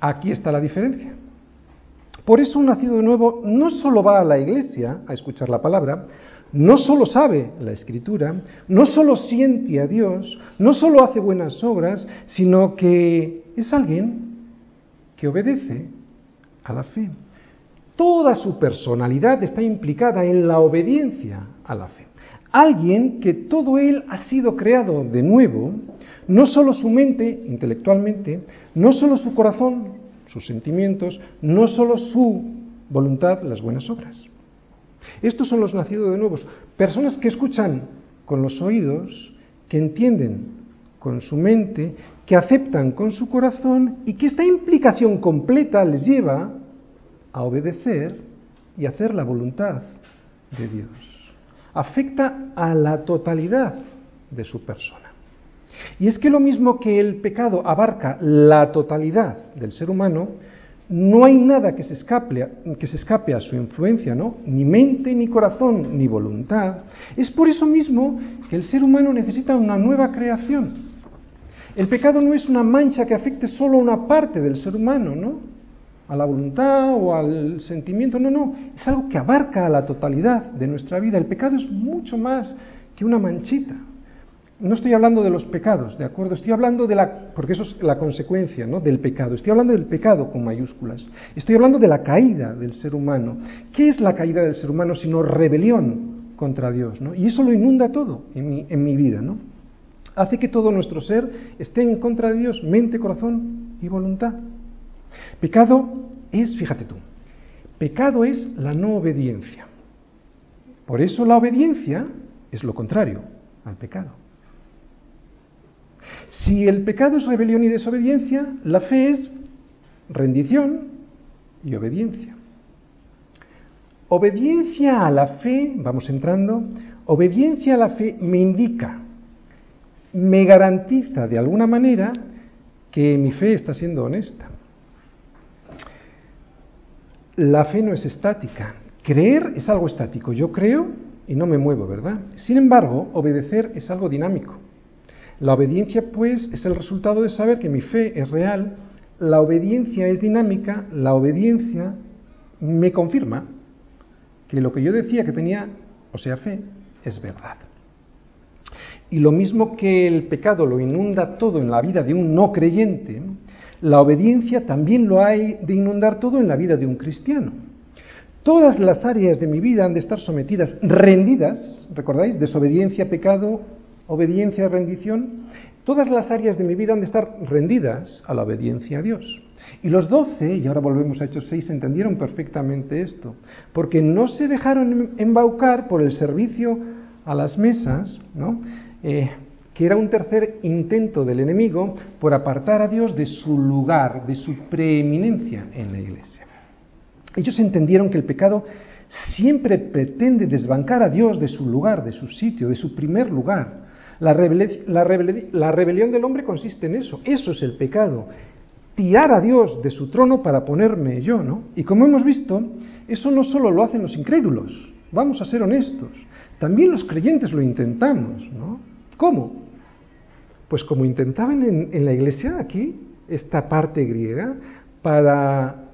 [0.00, 1.12] Aquí está la diferencia.
[2.28, 5.62] Por eso un nacido de nuevo no solo va a la iglesia a escuchar la
[5.62, 6.04] palabra,
[6.52, 12.06] no solo sabe la escritura, no solo siente a Dios, no solo hace buenas obras,
[12.26, 14.44] sino que es alguien
[15.16, 15.86] que obedece
[16.64, 17.08] a la fe.
[17.96, 22.08] Toda su personalidad está implicada en la obediencia a la fe.
[22.52, 25.72] Alguien que todo él ha sido creado de nuevo,
[26.26, 28.40] no solo su mente, intelectualmente,
[28.74, 32.44] no solo su corazón, sus sentimientos, no solo su
[32.88, 34.16] voluntad, las buenas obras.
[35.22, 37.82] Estos son los nacidos de nuevos, personas que escuchan
[38.24, 39.32] con los oídos,
[39.68, 40.58] que entienden
[40.98, 41.94] con su mente,
[42.26, 46.52] que aceptan con su corazón y que esta implicación completa les lleva
[47.32, 48.20] a obedecer
[48.76, 49.82] y hacer la voluntad
[50.56, 50.88] de Dios.
[51.72, 53.74] Afecta a la totalidad
[54.30, 55.07] de su persona.
[55.98, 60.28] Y es que lo mismo que el pecado abarca la totalidad del ser humano,
[60.88, 64.36] no hay nada que se escape, a su influencia, ¿no?
[64.46, 66.78] Ni mente, ni corazón, ni voluntad.
[67.16, 70.88] Es por eso mismo que el ser humano necesita una nueva creación.
[71.76, 75.14] El pecado no es una mancha que afecte solo a una parte del ser humano,
[75.14, 75.40] ¿no?
[76.08, 78.54] A la voluntad o al sentimiento, no, no.
[78.74, 81.18] Es algo que abarca a la totalidad de nuestra vida.
[81.18, 82.56] El pecado es mucho más
[82.96, 83.74] que una manchita
[84.60, 86.34] no estoy hablando de los pecados, ¿de acuerdo?
[86.34, 88.80] Estoy hablando de la, porque eso es la consecuencia, ¿no?
[88.80, 89.34] Del pecado.
[89.34, 91.06] Estoy hablando del pecado con mayúsculas.
[91.36, 93.36] Estoy hablando de la caída del ser humano.
[93.72, 97.14] ¿Qué es la caída del ser humano sino rebelión contra Dios, ¿no?
[97.14, 99.38] Y eso lo inunda todo en mi, en mi vida, ¿no?
[100.16, 104.34] Hace que todo nuestro ser esté en contra de Dios, mente, corazón y voluntad.
[105.40, 105.88] Pecado
[106.32, 106.96] es, fíjate tú,
[107.78, 109.66] pecado es la no obediencia.
[110.84, 112.06] Por eso la obediencia
[112.50, 113.20] es lo contrario
[113.64, 114.10] al pecado.
[116.30, 119.32] Si el pecado es rebelión y desobediencia, la fe es
[120.08, 120.88] rendición
[121.64, 122.34] y obediencia.
[124.08, 126.62] Obediencia a la fe, vamos entrando,
[127.06, 129.00] obediencia a la fe me indica,
[130.12, 132.12] me garantiza de alguna manera
[132.90, 134.48] que mi fe está siendo honesta.
[137.36, 138.74] La fe no es estática.
[139.02, 140.32] Creer es algo estático.
[140.32, 140.88] Yo creo
[141.26, 142.20] y no me muevo, ¿verdad?
[142.34, 144.56] Sin embargo, obedecer es algo dinámico.
[145.40, 148.76] La obediencia, pues, es el resultado de saber que mi fe es real,
[149.20, 151.94] la obediencia es dinámica, la obediencia
[152.60, 153.46] me confirma
[154.48, 155.68] que lo que yo decía que tenía,
[156.12, 156.60] o sea, fe,
[157.04, 157.56] es verdad.
[159.10, 162.52] Y lo mismo que el pecado lo inunda todo en la vida de un no
[162.52, 163.22] creyente,
[163.80, 167.52] la obediencia también lo hay de inundar todo en la vida de un cristiano.
[168.42, 172.40] Todas las áreas de mi vida han de estar sometidas, rendidas, ¿recordáis?
[172.40, 173.60] Desobediencia, pecado,
[174.08, 175.44] obediencia, rendición,
[175.84, 179.42] todas las áreas de mi vida han de estar rendidas a la obediencia a Dios.
[179.82, 183.36] Y los doce, y ahora volvemos a Hechos 6, entendieron perfectamente esto,
[183.72, 186.78] porque no se dejaron embaucar por el servicio
[187.24, 188.60] a las mesas, ¿no?
[189.02, 189.30] Eh,
[189.74, 194.34] que era un tercer intento del enemigo por apartar a Dios de su lugar, de
[194.34, 196.46] su preeminencia en la iglesia.
[197.36, 198.64] Ellos entendieron que el pecado
[199.36, 203.87] siempre pretende desbancar a Dios de su lugar, de su sitio, de su primer lugar.
[204.20, 208.28] La, rebelión del hombre consiste en eso, eso es el pecado,
[208.94, 211.64] tirar a Dios de su trono para ponerme yo, ¿no?
[211.76, 212.60] Y como hemos visto,
[213.06, 216.10] eso no solo lo hacen los incrédulos, vamos a ser honestos,
[216.58, 218.80] también los creyentes lo intentamos, ¿no?
[219.16, 219.62] ¿Cómo?
[220.66, 224.56] Pues como intentaban en, en la iglesia aquí, esta parte griega,
[225.00, 225.84] para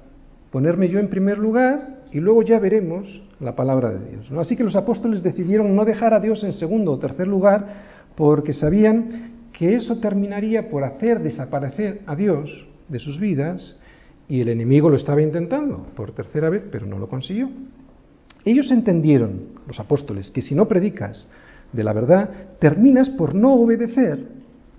[0.51, 4.31] ponerme yo en primer lugar y luego ya veremos la palabra de Dios.
[4.39, 8.53] Así que los apóstoles decidieron no dejar a Dios en segundo o tercer lugar porque
[8.53, 13.77] sabían que eso terminaría por hacer desaparecer a Dios de sus vidas
[14.27, 17.49] y el enemigo lo estaba intentando por tercera vez, pero no lo consiguió.
[18.43, 21.27] Ellos entendieron, los apóstoles, que si no predicas
[21.71, 24.19] de la verdad, terminas por no obedecer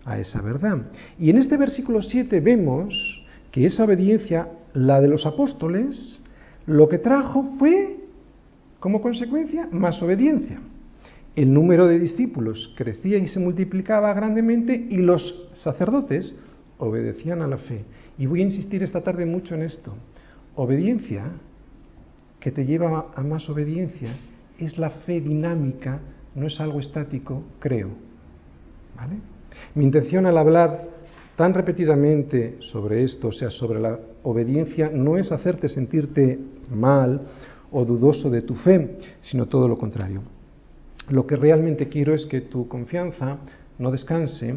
[0.04, 0.78] a esa verdad.
[1.18, 6.20] Y en este versículo 7 vemos que esa obediencia, la de los apóstoles,
[6.66, 7.96] lo que trajo fue,
[8.78, 10.60] como consecuencia, más obediencia.
[11.36, 16.34] El número de discípulos crecía y se multiplicaba grandemente y los sacerdotes
[16.78, 17.84] obedecían a la fe.
[18.16, 19.92] Y voy a insistir esta tarde mucho en esto.
[20.54, 21.24] Obediencia
[22.40, 24.16] que te lleva a más obediencia
[24.58, 26.00] es la fe dinámica,
[26.34, 27.90] no es algo estático, creo.
[28.96, 29.16] ¿Vale?
[29.74, 30.88] Mi intención al hablar
[31.36, 36.38] tan repetidamente sobre esto, o sea, sobre la obediencia, no es hacerte sentirte
[36.74, 37.20] mal
[37.70, 40.22] o dudoso de tu fe, sino todo lo contrario.
[41.08, 43.38] Lo que realmente quiero es que tu confianza
[43.78, 44.56] no descanse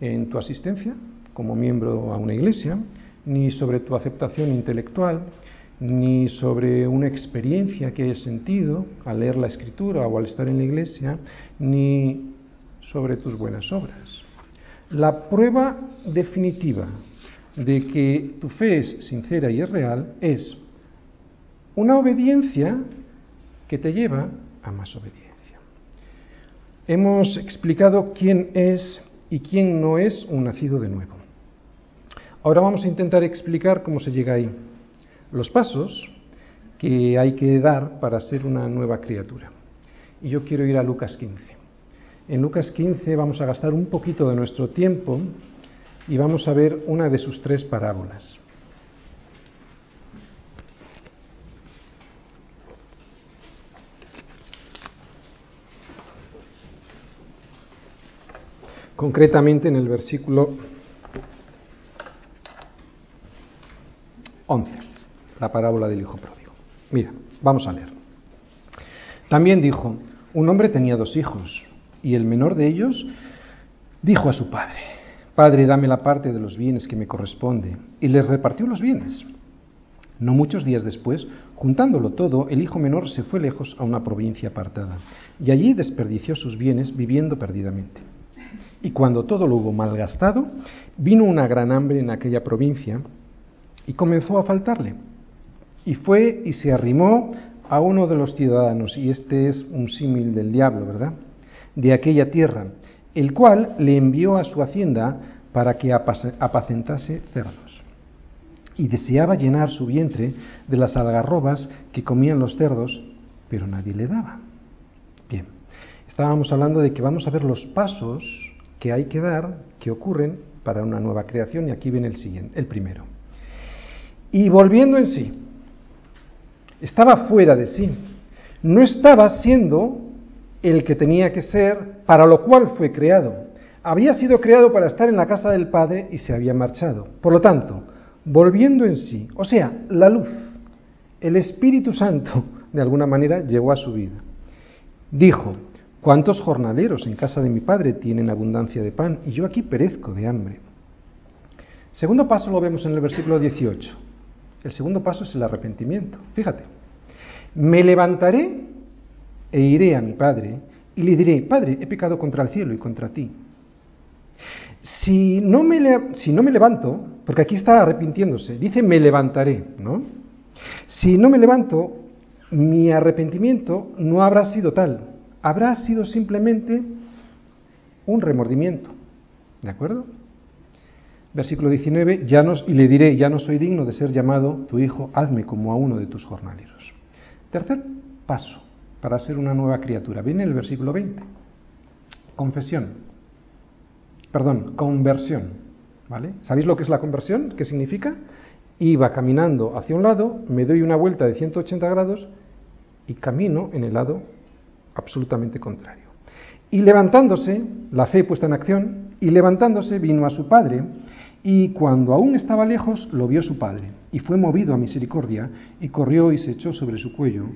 [0.00, 0.94] en tu asistencia
[1.34, 2.78] como miembro a una iglesia,
[3.24, 5.22] ni sobre tu aceptación intelectual,
[5.80, 10.58] ni sobre una experiencia que hayas sentido al leer la escritura o al estar en
[10.58, 11.18] la iglesia,
[11.58, 12.34] ni
[12.80, 14.22] sobre tus buenas obras.
[14.90, 16.88] La prueba definitiva
[17.54, 20.56] de que tu fe es sincera y es real es
[21.76, 22.78] una obediencia
[23.68, 24.28] que te lleva
[24.62, 25.27] a más obediencia.
[26.88, 31.12] Hemos explicado quién es y quién no es un nacido de nuevo.
[32.42, 34.48] Ahora vamos a intentar explicar cómo se llega ahí,
[35.30, 36.10] los pasos
[36.78, 39.50] que hay que dar para ser una nueva criatura.
[40.22, 41.44] Y yo quiero ir a Lucas 15.
[42.26, 45.20] En Lucas 15 vamos a gastar un poquito de nuestro tiempo
[46.08, 48.38] y vamos a ver una de sus tres parábolas.
[58.98, 60.56] Concretamente en el versículo
[64.48, 64.72] 11,
[65.38, 66.50] la parábola del hijo pródigo.
[66.90, 67.90] Mira, vamos a leer.
[69.28, 69.94] También dijo,
[70.34, 71.62] un hombre tenía dos hijos
[72.02, 73.06] y el menor de ellos
[74.02, 74.80] dijo a su padre,
[75.36, 77.76] Padre, dame la parte de los bienes que me corresponde.
[78.00, 79.24] Y les repartió los bienes.
[80.18, 84.48] No muchos días después, juntándolo todo, el hijo menor se fue lejos a una provincia
[84.48, 84.98] apartada,
[85.38, 88.17] y allí desperdició sus bienes viviendo perdidamente.
[88.82, 90.46] Y cuando todo lo hubo malgastado,
[90.96, 93.00] vino una gran hambre en aquella provincia,
[93.86, 94.94] y comenzó a faltarle.
[95.84, 97.32] Y fue y se arrimó
[97.68, 101.12] a uno de los ciudadanos, y este es un símil del diablo, ¿verdad?
[101.78, 102.66] de aquella tierra,
[103.14, 105.16] el cual le envió a su hacienda
[105.52, 107.82] para que apacentase cerdos.
[108.76, 110.34] Y deseaba llenar su vientre
[110.66, 113.00] de las algarrobas que comían los cerdos,
[113.48, 114.40] pero nadie le daba.
[116.18, 118.24] Estábamos hablando de que vamos a ver los pasos
[118.80, 122.58] que hay que dar, que ocurren para una nueva creación, y aquí viene el siguiente,
[122.58, 123.04] el primero.
[124.32, 125.40] Y volviendo en sí,
[126.80, 127.88] estaba fuera de sí,
[128.64, 130.00] no estaba siendo
[130.60, 133.36] el que tenía que ser, para lo cual fue creado.
[133.84, 137.06] Había sido creado para estar en la casa del Padre y se había marchado.
[137.20, 137.84] Por lo tanto,
[138.24, 140.28] volviendo en sí, o sea, la luz,
[141.20, 144.16] el Espíritu Santo, de alguna manera, llegó a su vida.
[145.12, 145.54] Dijo,
[146.00, 150.12] ¿cuántos jornaleros en casa de mi Padre tienen abundancia de pan y yo aquí perezco
[150.12, 150.60] de hambre?
[151.92, 153.90] Segundo paso lo vemos en el versículo 18.
[154.64, 156.18] El segundo paso es el arrepentimiento.
[156.34, 156.64] Fíjate,
[157.54, 158.66] me levantaré
[159.50, 160.60] e iré a mi padre
[160.94, 163.30] y le diré, Padre, he pecado contra el cielo y contra ti.
[164.82, 170.02] Si no me, si no me levanto, porque aquí está arrepintiéndose, dice me levantaré, ¿no?
[170.86, 171.94] Si no me levanto,
[172.50, 175.00] mi arrepentimiento no habrá sido tal,
[175.42, 176.82] habrá sido simplemente
[178.06, 178.90] un remordimiento,
[179.62, 180.06] ¿de acuerdo?
[181.34, 185.10] Versículo 19, ya y le diré, ya no soy digno de ser llamado tu hijo,
[185.12, 186.92] hazme como a uno de tus jornaleros.
[187.50, 187.84] Tercer
[188.26, 188.62] paso,
[189.00, 190.22] para ser una nueva criatura.
[190.22, 191.22] Viene el versículo 20.
[192.34, 192.94] Confesión.
[194.32, 195.68] Perdón, conversión.
[196.08, 196.32] ¿Vale?
[196.42, 197.54] ¿Sabéis lo que es la conversión?
[197.56, 198.16] ¿Qué significa?
[198.78, 202.28] Iba caminando hacia un lado, me doy una vuelta de 180 grados
[203.06, 204.22] y camino en el lado
[204.98, 206.04] absolutamente contrario.
[206.70, 210.82] Y levantándose, la fe puesta en acción, y levantándose vino a su padre,
[211.42, 215.88] y cuando aún estaba lejos lo vio su padre, y fue movido a misericordia, y
[215.88, 217.46] corrió y se echó sobre su cuello,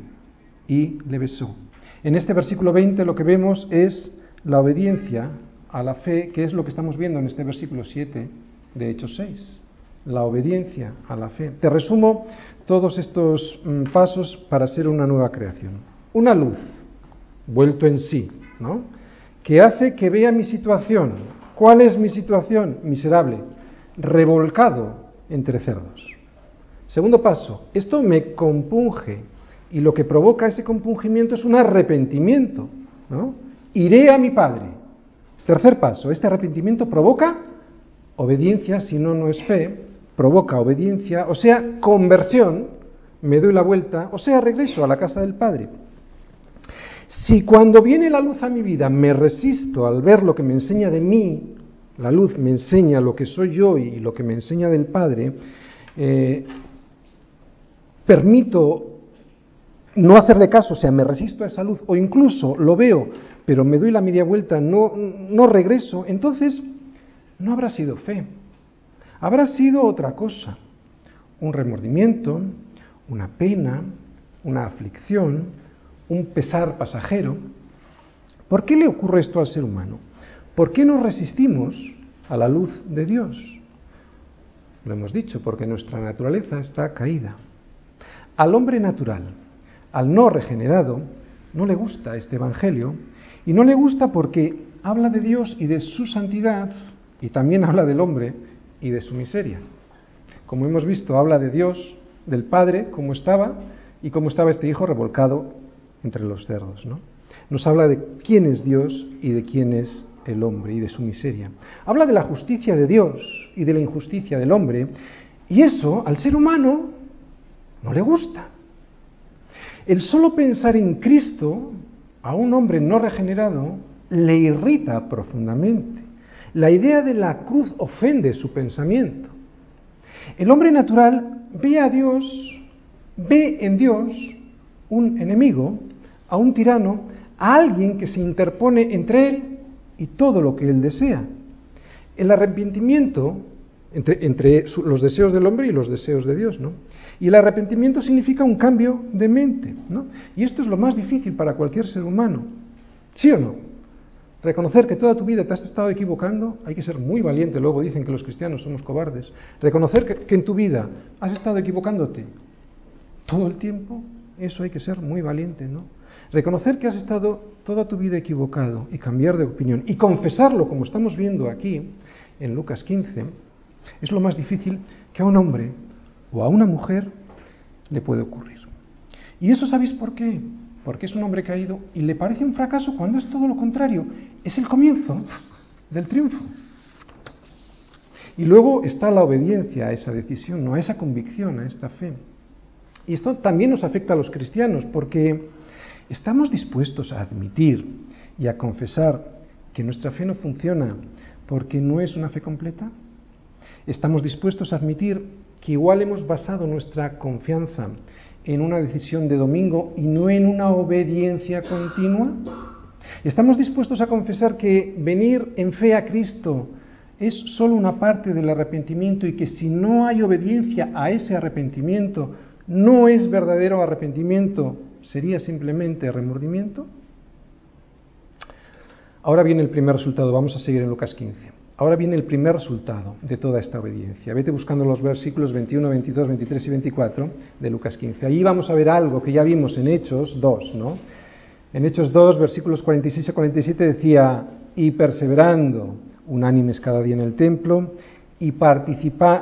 [0.66, 1.54] y le besó.
[2.02, 4.10] En este versículo 20 lo que vemos es
[4.44, 5.30] la obediencia
[5.68, 8.28] a la fe, que es lo que estamos viendo en este versículo 7
[8.74, 9.58] de Hechos 6.
[10.04, 11.52] la obediencia a la fe.
[11.60, 12.26] Te resumo
[12.66, 15.74] todos estos mm, pasos para ser una nueva creación.
[16.12, 16.56] Una luz,
[17.52, 18.30] vuelto en sí,
[18.60, 18.82] ¿no?
[19.42, 21.14] Que hace que vea mi situación.
[21.54, 22.78] ¿Cuál es mi situación?
[22.82, 23.38] Miserable,
[23.96, 24.94] revolcado
[25.28, 26.06] entre cerdos.
[26.88, 29.20] Segundo paso, esto me compunge
[29.70, 32.68] y lo que provoca ese compungimiento es un arrepentimiento,
[33.08, 33.34] ¿no?
[33.72, 34.66] Iré a mi Padre.
[35.46, 37.36] Tercer paso, este arrepentimiento provoca
[38.16, 39.74] obediencia, si no, no es fe,
[40.14, 42.68] provoca obediencia, o sea, conversión,
[43.22, 45.68] me doy la vuelta, o sea, regreso a la casa del Padre.
[47.20, 50.54] Si cuando viene la luz a mi vida me resisto al ver lo que me
[50.54, 51.54] enseña de mí,
[51.98, 55.32] la luz me enseña lo que soy yo y lo que me enseña del Padre,
[55.96, 56.44] eh,
[58.06, 58.92] permito
[59.94, 63.08] no hacerle caso, o sea, me resisto a esa luz, o incluso lo veo,
[63.44, 66.62] pero me doy la media vuelta, no, no regreso, entonces
[67.38, 68.24] no habrá sido fe,
[69.20, 70.56] habrá sido otra cosa,
[71.40, 72.40] un remordimiento,
[73.08, 73.82] una pena,
[74.44, 75.44] una aflicción,
[76.08, 77.36] un pesar pasajero.
[78.48, 79.98] ¿Por qué le ocurre esto al ser humano?
[80.54, 81.74] ¿Por qué nos resistimos
[82.28, 83.36] a la luz de Dios?
[84.84, 87.36] Lo hemos dicho, porque nuestra naturaleza está caída.
[88.36, 89.22] Al hombre natural,
[89.92, 91.00] al no regenerado,
[91.54, 92.94] no le gusta este Evangelio
[93.46, 96.70] y no le gusta porque habla de Dios y de su santidad
[97.20, 98.34] y también habla del hombre
[98.80, 99.60] y de su miseria.
[100.46, 101.94] Como hemos visto, habla de Dios,
[102.26, 103.54] del Padre, cómo estaba
[104.02, 105.54] y cómo estaba este hijo revolcado
[106.04, 106.84] entre los cerdos.
[106.86, 107.00] ¿no?
[107.50, 111.02] Nos habla de quién es Dios y de quién es el hombre y de su
[111.02, 111.50] miseria.
[111.84, 113.22] Habla de la justicia de Dios
[113.56, 114.88] y de la injusticia del hombre
[115.48, 116.90] y eso al ser humano
[117.82, 118.48] no le gusta.
[119.84, 121.72] El solo pensar en Cristo
[122.22, 123.76] a un hombre no regenerado
[124.10, 126.02] le irrita profundamente.
[126.54, 129.30] La idea de la cruz ofende su pensamiento.
[130.38, 132.24] El hombre natural ve a Dios,
[133.16, 134.12] ve en Dios
[134.88, 135.78] un enemigo,
[136.32, 137.02] a un tirano,
[137.36, 139.42] a alguien que se interpone entre él
[139.98, 141.22] y todo lo que él desea.
[142.16, 143.36] El arrepentimiento
[143.92, 146.72] entre, los deseos del hombre y los deseos de Dios, ¿no?
[147.20, 150.06] Y el arrepentimiento significa un cambio de mente, ¿no?
[150.34, 152.44] Y esto es lo más difícil para cualquier ser humano.
[153.12, 153.54] ¿Sí o no?
[154.42, 157.60] Reconocer que toda tu vida te has estado equivocando, hay que ser muy valiente.
[157.60, 159.30] Luego dicen que los cristianos somos cobardes.
[159.60, 160.88] Reconocer que en tu vida
[161.20, 162.24] has estado equivocándote
[163.26, 164.02] todo el tiempo,
[164.38, 165.84] eso hay que ser muy valiente, ¿no?
[166.32, 170.84] Reconocer que has estado toda tu vida equivocado y cambiar de opinión y confesarlo, como
[170.84, 171.90] estamos viendo aquí
[172.40, 173.24] en Lucas 15,
[174.00, 174.78] es lo más difícil
[175.12, 175.72] que a un hombre
[176.32, 177.12] o a una mujer
[177.90, 178.58] le puede ocurrir.
[179.40, 180.40] ¿Y eso sabéis por qué?
[180.84, 184.06] Porque es un hombre caído y le parece un fracaso cuando es todo lo contrario.
[184.42, 185.22] Es el comienzo
[185.90, 186.38] del triunfo.
[188.38, 192.14] Y luego está la obediencia a esa decisión, no a esa convicción, a esta fe.
[193.06, 195.48] Y esto también nos afecta a los cristianos porque
[196.08, 197.86] estamos dispuestos a admitir
[198.38, 199.40] y a confesar
[199.72, 200.96] que nuestra fe no funciona
[201.46, 202.90] porque no es una fe completa.
[203.86, 205.22] Estamos dispuestos a admitir
[205.60, 207.88] que igual hemos basado nuestra confianza
[208.44, 212.32] en una decisión de domingo y no en una obediencia continua?
[213.24, 216.68] ¿Estamos dispuestos a confesar que venir en fe a Cristo
[217.18, 222.34] es solo una parte del arrepentimiento y que si no hay obediencia a ese arrepentimiento,
[222.66, 226.86] no es verdadero arrepentimiento, sería simplemente remordimiento?
[229.22, 231.62] Ahora viene el primer resultado, vamos a seguir en Lucas 15.
[231.76, 234.34] Ahora viene el primer resultado de toda esta obediencia.
[234.34, 238.26] Vete buscando los versículos 21, 22, 23 y 24 de Lucas 15.
[238.26, 240.98] Allí vamos a ver algo que ya vimos en Hechos 2, ¿no?
[241.72, 244.46] En Hechos 2, versículos 46 a 47 decía,
[244.76, 245.96] y perseverando
[246.26, 247.92] unánimes cada día en el templo,
[248.42, 248.52] y,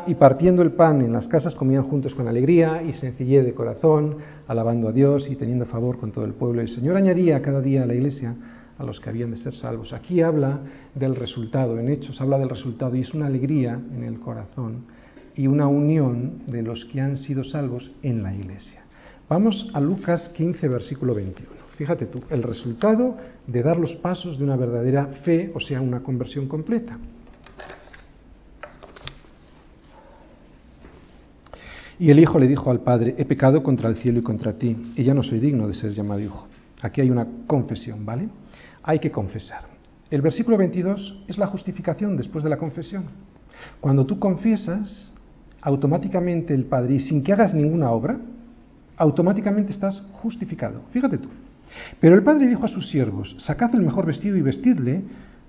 [0.07, 4.16] y partiendo el pan en las casas comían juntos con alegría y sencillez de corazón,
[4.46, 6.61] alabando a Dios y teniendo favor con todo el pueblo.
[6.61, 8.34] El Señor añadía cada día a la iglesia
[8.78, 9.94] a los que habían de ser salvos.
[9.94, 10.61] Aquí habla
[10.94, 14.84] del resultado, en Hechos habla del resultado y es una alegría en el corazón
[15.34, 18.82] y una unión de los que han sido salvos en la iglesia.
[19.30, 21.48] Vamos a Lucas 15, versículo 21.
[21.78, 26.01] Fíjate tú, el resultado de dar los pasos de una verdadera fe, o sea, una
[26.01, 26.98] conversión completa.
[32.01, 34.76] Y el hijo le dijo al padre, he pecado contra el cielo y contra ti,
[34.96, 36.48] y ya no soy digno de ser llamado hijo.
[36.82, 38.28] Aquí hay una confesión, ¿vale?
[38.82, 39.62] hay que confesar.
[40.11, 43.05] El versículo 22 es la justificación después de la confesión.
[43.80, 45.12] Cuando tú confiesas,
[45.61, 48.18] automáticamente el Padre, y sin que hagas ninguna obra,
[48.96, 50.82] automáticamente estás justificado.
[50.92, 51.28] Fíjate tú.
[52.01, 55.03] Pero el Padre dijo a sus siervos, sacad el mejor vestido y vestidle,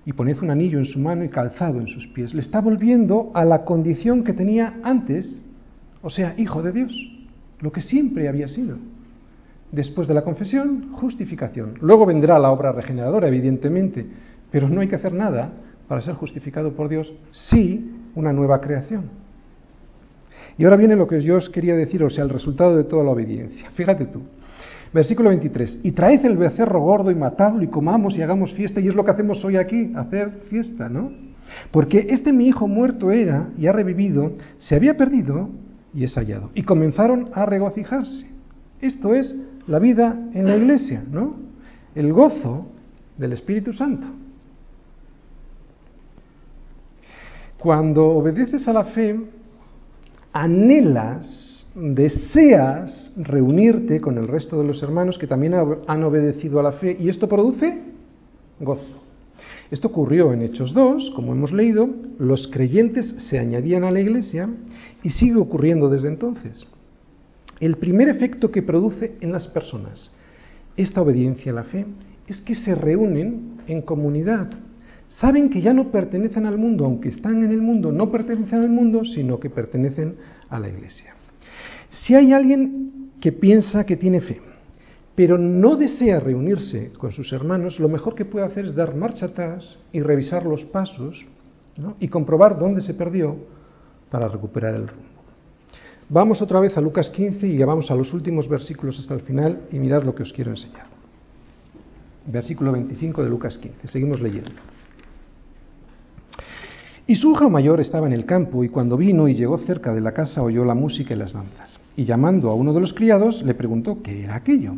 [0.05, 2.33] y poned un anillo en su mano y calzado en sus pies.
[2.33, 5.41] Le está volviendo a la condición que tenía antes,
[6.01, 6.91] o sea, hijo de Dios,
[7.59, 8.77] lo que siempre había sido.
[9.71, 11.75] Después de la confesión, justificación.
[11.81, 14.05] Luego vendrá la obra regeneradora, evidentemente,
[14.51, 15.51] pero no hay que hacer nada
[15.87, 19.03] para ser justificado por Dios, sí una nueva creación.
[20.57, 23.03] Y ahora viene lo que yo os quería decir, o sea, el resultado de toda
[23.03, 23.69] la obediencia.
[23.71, 24.21] Fíjate tú.
[24.93, 25.79] Versículo 23.
[25.83, 28.81] Y traed el becerro gordo y matadlo y comamos y hagamos fiesta.
[28.81, 31.11] Y es lo que hacemos hoy aquí, hacer fiesta, ¿no?
[31.71, 35.49] Porque este mi hijo muerto era y ha revivido, se había perdido
[35.93, 36.49] y es hallado.
[36.53, 38.27] Y comenzaron a regocijarse.
[38.79, 39.35] Esto es
[39.67, 41.35] la vida en la iglesia, ¿no?
[41.93, 42.67] El gozo
[43.17, 44.07] del Espíritu Santo.
[47.57, 49.19] Cuando obedeces a la fe,
[50.33, 56.71] anhelas, deseas reunirte con el resto de los hermanos que también han obedecido a la
[56.73, 57.81] fe y esto produce
[58.59, 59.00] gozo.
[59.71, 64.49] Esto ocurrió en Hechos 2, como hemos leído, los creyentes se añadían a la iglesia
[65.01, 66.67] y sigue ocurriendo desde entonces.
[67.61, 70.11] El primer efecto que produce en las personas
[70.75, 71.85] esta obediencia a la fe
[72.27, 74.49] es que se reúnen en comunidad.
[75.07, 78.69] Saben que ya no pertenecen al mundo, aunque están en el mundo, no pertenecen al
[78.69, 80.15] mundo, sino que pertenecen
[80.49, 81.15] a la iglesia.
[81.91, 84.41] Si hay alguien que piensa que tiene fe,
[85.21, 89.27] pero no desea reunirse con sus hermanos, lo mejor que puede hacer es dar marcha
[89.27, 91.23] atrás y revisar los pasos
[91.99, 93.35] y comprobar dónde se perdió
[94.09, 95.05] para recuperar el rumbo.
[96.09, 99.21] Vamos otra vez a Lucas 15 y ya vamos a los últimos versículos hasta el
[99.21, 100.87] final y mirad lo que os quiero enseñar.
[102.25, 103.89] Versículo 25 de Lucas 15.
[103.89, 104.49] Seguimos leyendo.
[107.05, 110.01] Y su hija mayor estaba en el campo y cuando vino y llegó cerca de
[110.01, 111.79] la casa oyó la música y las danzas.
[111.95, 114.77] Y llamando a uno de los criados le preguntó qué era aquello.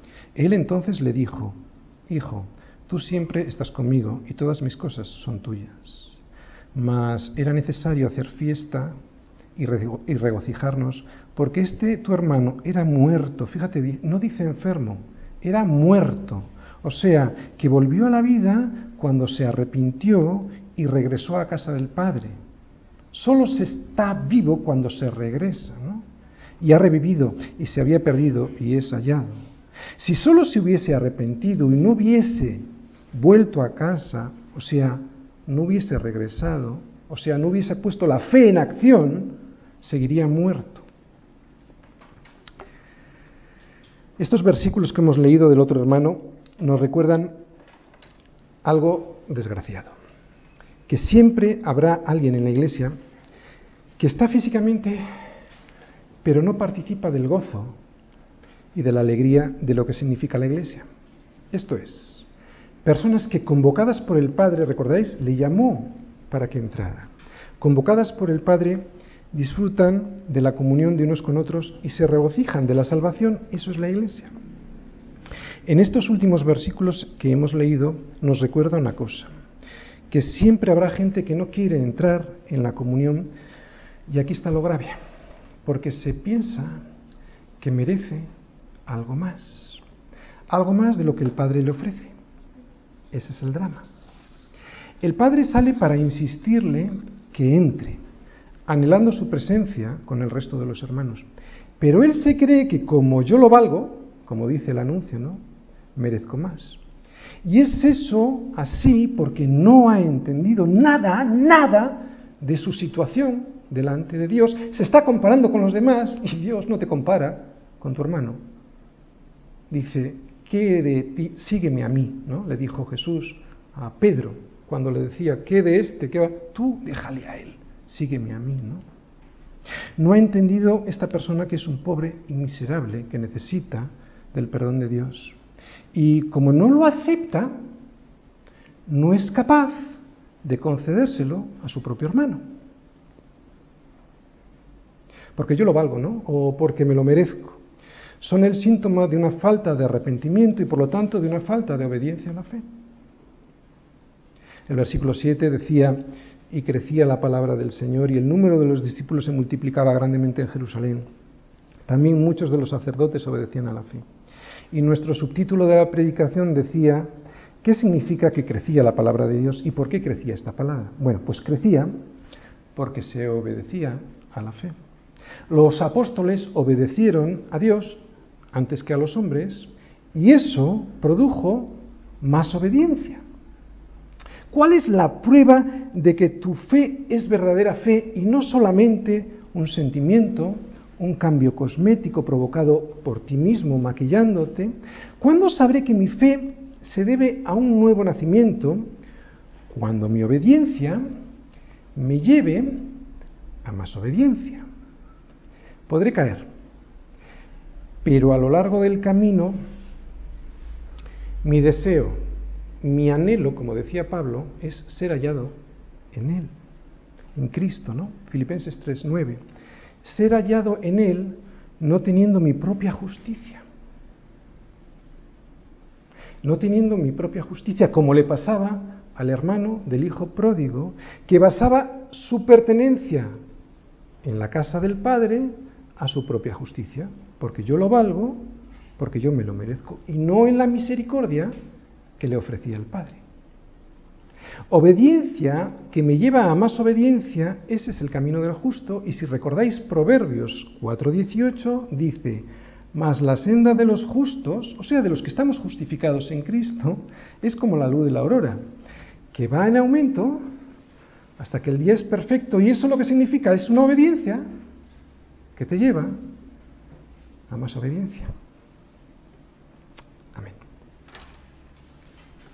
[0.35, 1.53] Él entonces le dijo,
[2.09, 2.45] Hijo,
[2.87, 6.11] tú siempre estás conmigo y todas mis cosas son tuyas.
[6.75, 8.93] Mas era necesario hacer fiesta
[9.55, 11.03] y regocijarnos,
[11.35, 14.97] porque este tu hermano era muerto, fíjate, no dice enfermo,
[15.41, 16.43] era muerto.
[16.83, 21.89] O sea, que volvió a la vida cuando se arrepintió y regresó a casa del
[21.89, 22.29] Padre.
[23.11, 26.01] Solo se está vivo cuando se regresa, ¿no?
[26.59, 29.50] Y ha revivido y se había perdido y es hallado.
[29.97, 32.59] Si solo se hubiese arrepentido y no hubiese
[33.13, 34.99] vuelto a casa, o sea,
[35.47, 39.33] no hubiese regresado, o sea, no hubiese puesto la fe en acción,
[39.79, 40.81] seguiría muerto.
[44.17, 46.19] Estos versículos que hemos leído del otro hermano
[46.59, 47.31] nos recuerdan
[48.63, 49.91] algo desgraciado,
[50.87, 52.91] que siempre habrá alguien en la iglesia
[53.97, 54.99] que está físicamente,
[56.23, 57.75] pero no participa del gozo
[58.75, 60.85] y de la alegría de lo que significa la iglesia.
[61.51, 62.25] Esto es,
[62.83, 65.93] personas que convocadas por el Padre, recordáis, le llamó
[66.29, 67.09] para que entrara.
[67.59, 68.79] Convocadas por el Padre,
[69.31, 73.39] disfrutan de la comunión de unos con otros y se regocijan de la salvación.
[73.51, 74.29] Eso es la iglesia.
[75.67, 79.27] En estos últimos versículos que hemos leído nos recuerda una cosa,
[80.09, 83.27] que siempre habrá gente que no quiere entrar en la comunión
[84.11, 84.87] y aquí está lo grave,
[85.65, 86.81] porque se piensa
[87.59, 88.21] que merece
[88.91, 89.79] algo más,
[90.49, 92.09] algo más de lo que el Padre le ofrece.
[93.11, 93.83] Ese es el drama.
[95.01, 96.91] El Padre sale para insistirle
[97.31, 97.97] que entre,
[98.65, 101.25] anhelando su presencia con el resto de los hermanos.
[101.79, 105.39] Pero él se cree que como yo lo valgo, como dice el anuncio, ¿no?
[105.95, 106.77] Merezco más.
[107.43, 114.27] Y es eso así porque no ha entendido nada, nada de su situación delante de
[114.27, 114.55] Dios.
[114.73, 117.45] Se está comparando con los demás y Dios no te compara
[117.79, 118.50] con tu hermano.
[119.71, 120.13] Dice,
[120.47, 121.31] ¿qué de ti?
[121.37, 122.45] Sígueme a mí, ¿no?
[122.47, 123.35] Le dijo Jesús
[123.73, 124.33] a Pedro
[124.67, 126.09] cuando le decía, ¿qué de este?
[126.11, 126.29] ¿Qué va?
[126.53, 127.55] Tú déjale a él
[127.91, 128.81] sígueme a mí, ¿no?
[129.97, 133.89] No ha entendido esta persona que es un pobre y miserable, que necesita
[134.33, 135.35] del perdón de Dios.
[135.93, 137.49] Y como no lo acepta,
[138.87, 139.71] no es capaz
[140.43, 142.39] de concedérselo a su propio hermano.
[145.35, 146.23] Porque yo lo valgo, ¿no?
[146.25, 147.60] O porque me lo merezco.
[148.21, 151.75] Son el síntoma de una falta de arrepentimiento y por lo tanto de una falta
[151.75, 152.61] de obediencia a la fe.
[154.69, 155.97] El versículo 7 decía,
[156.51, 160.43] y crecía la palabra del Señor y el número de los discípulos se multiplicaba grandemente
[160.43, 161.01] en Jerusalén.
[161.87, 163.99] También muchos de los sacerdotes obedecían a la fe.
[164.71, 167.07] Y nuestro subtítulo de la predicación decía,
[167.63, 170.91] ¿qué significa que crecía la palabra de Dios y por qué crecía esta palabra?
[170.99, 171.87] Bueno, pues crecía
[172.75, 173.97] porque se obedecía
[174.31, 174.71] a la fe.
[175.49, 177.97] Los apóstoles obedecieron a Dios
[178.51, 179.67] antes que a los hombres
[180.13, 181.71] y eso produjo
[182.21, 183.19] más obediencia.
[184.51, 189.67] ¿Cuál es la prueba de que tu fe es verdadera fe y no solamente un
[189.67, 190.55] sentimiento,
[190.99, 194.69] un cambio cosmético provocado por ti mismo maquillándote?
[195.19, 198.77] ¿Cuándo sabré que mi fe se debe a un nuevo nacimiento?
[199.79, 200.99] Cuando mi obediencia
[201.95, 202.63] me lleve
[203.63, 204.65] a más obediencia.
[205.87, 206.50] Podré caer,
[208.03, 209.53] pero a lo largo del camino
[211.43, 212.09] mi deseo,
[212.83, 215.49] mi anhelo, como decía Pablo, es ser hallado
[216.13, 216.47] en Él,
[217.37, 218.09] en Cristo, ¿no?
[218.29, 219.37] Filipenses 3:9.
[220.03, 221.37] Ser hallado en Él
[221.79, 223.61] no teniendo mi propia justicia.
[226.43, 228.81] No teniendo mi propia justicia, como le pasaba
[229.15, 230.93] al hermano del hijo pródigo,
[231.27, 233.27] que basaba su pertenencia
[234.23, 235.49] en la casa del Padre
[235.95, 237.09] a su propia justicia,
[237.41, 238.37] porque yo lo valgo,
[238.99, 241.49] porque yo me lo merezco, y no en la misericordia
[242.19, 243.15] que le ofrecía el Padre.
[244.69, 249.25] Obediencia que me lleva a más obediencia, ese es el camino del justo, y si
[249.25, 252.43] recordáis Proverbios 4:18, dice,
[252.93, 256.99] mas la senda de los justos, o sea, de los que estamos justificados en Cristo,
[257.41, 258.59] es como la luz de la aurora,
[259.33, 260.39] que va en aumento
[261.39, 264.39] hasta que el día es perfecto, y eso lo que significa es una obediencia
[265.55, 266.07] que te lleva
[267.51, 268.27] a más obediencia.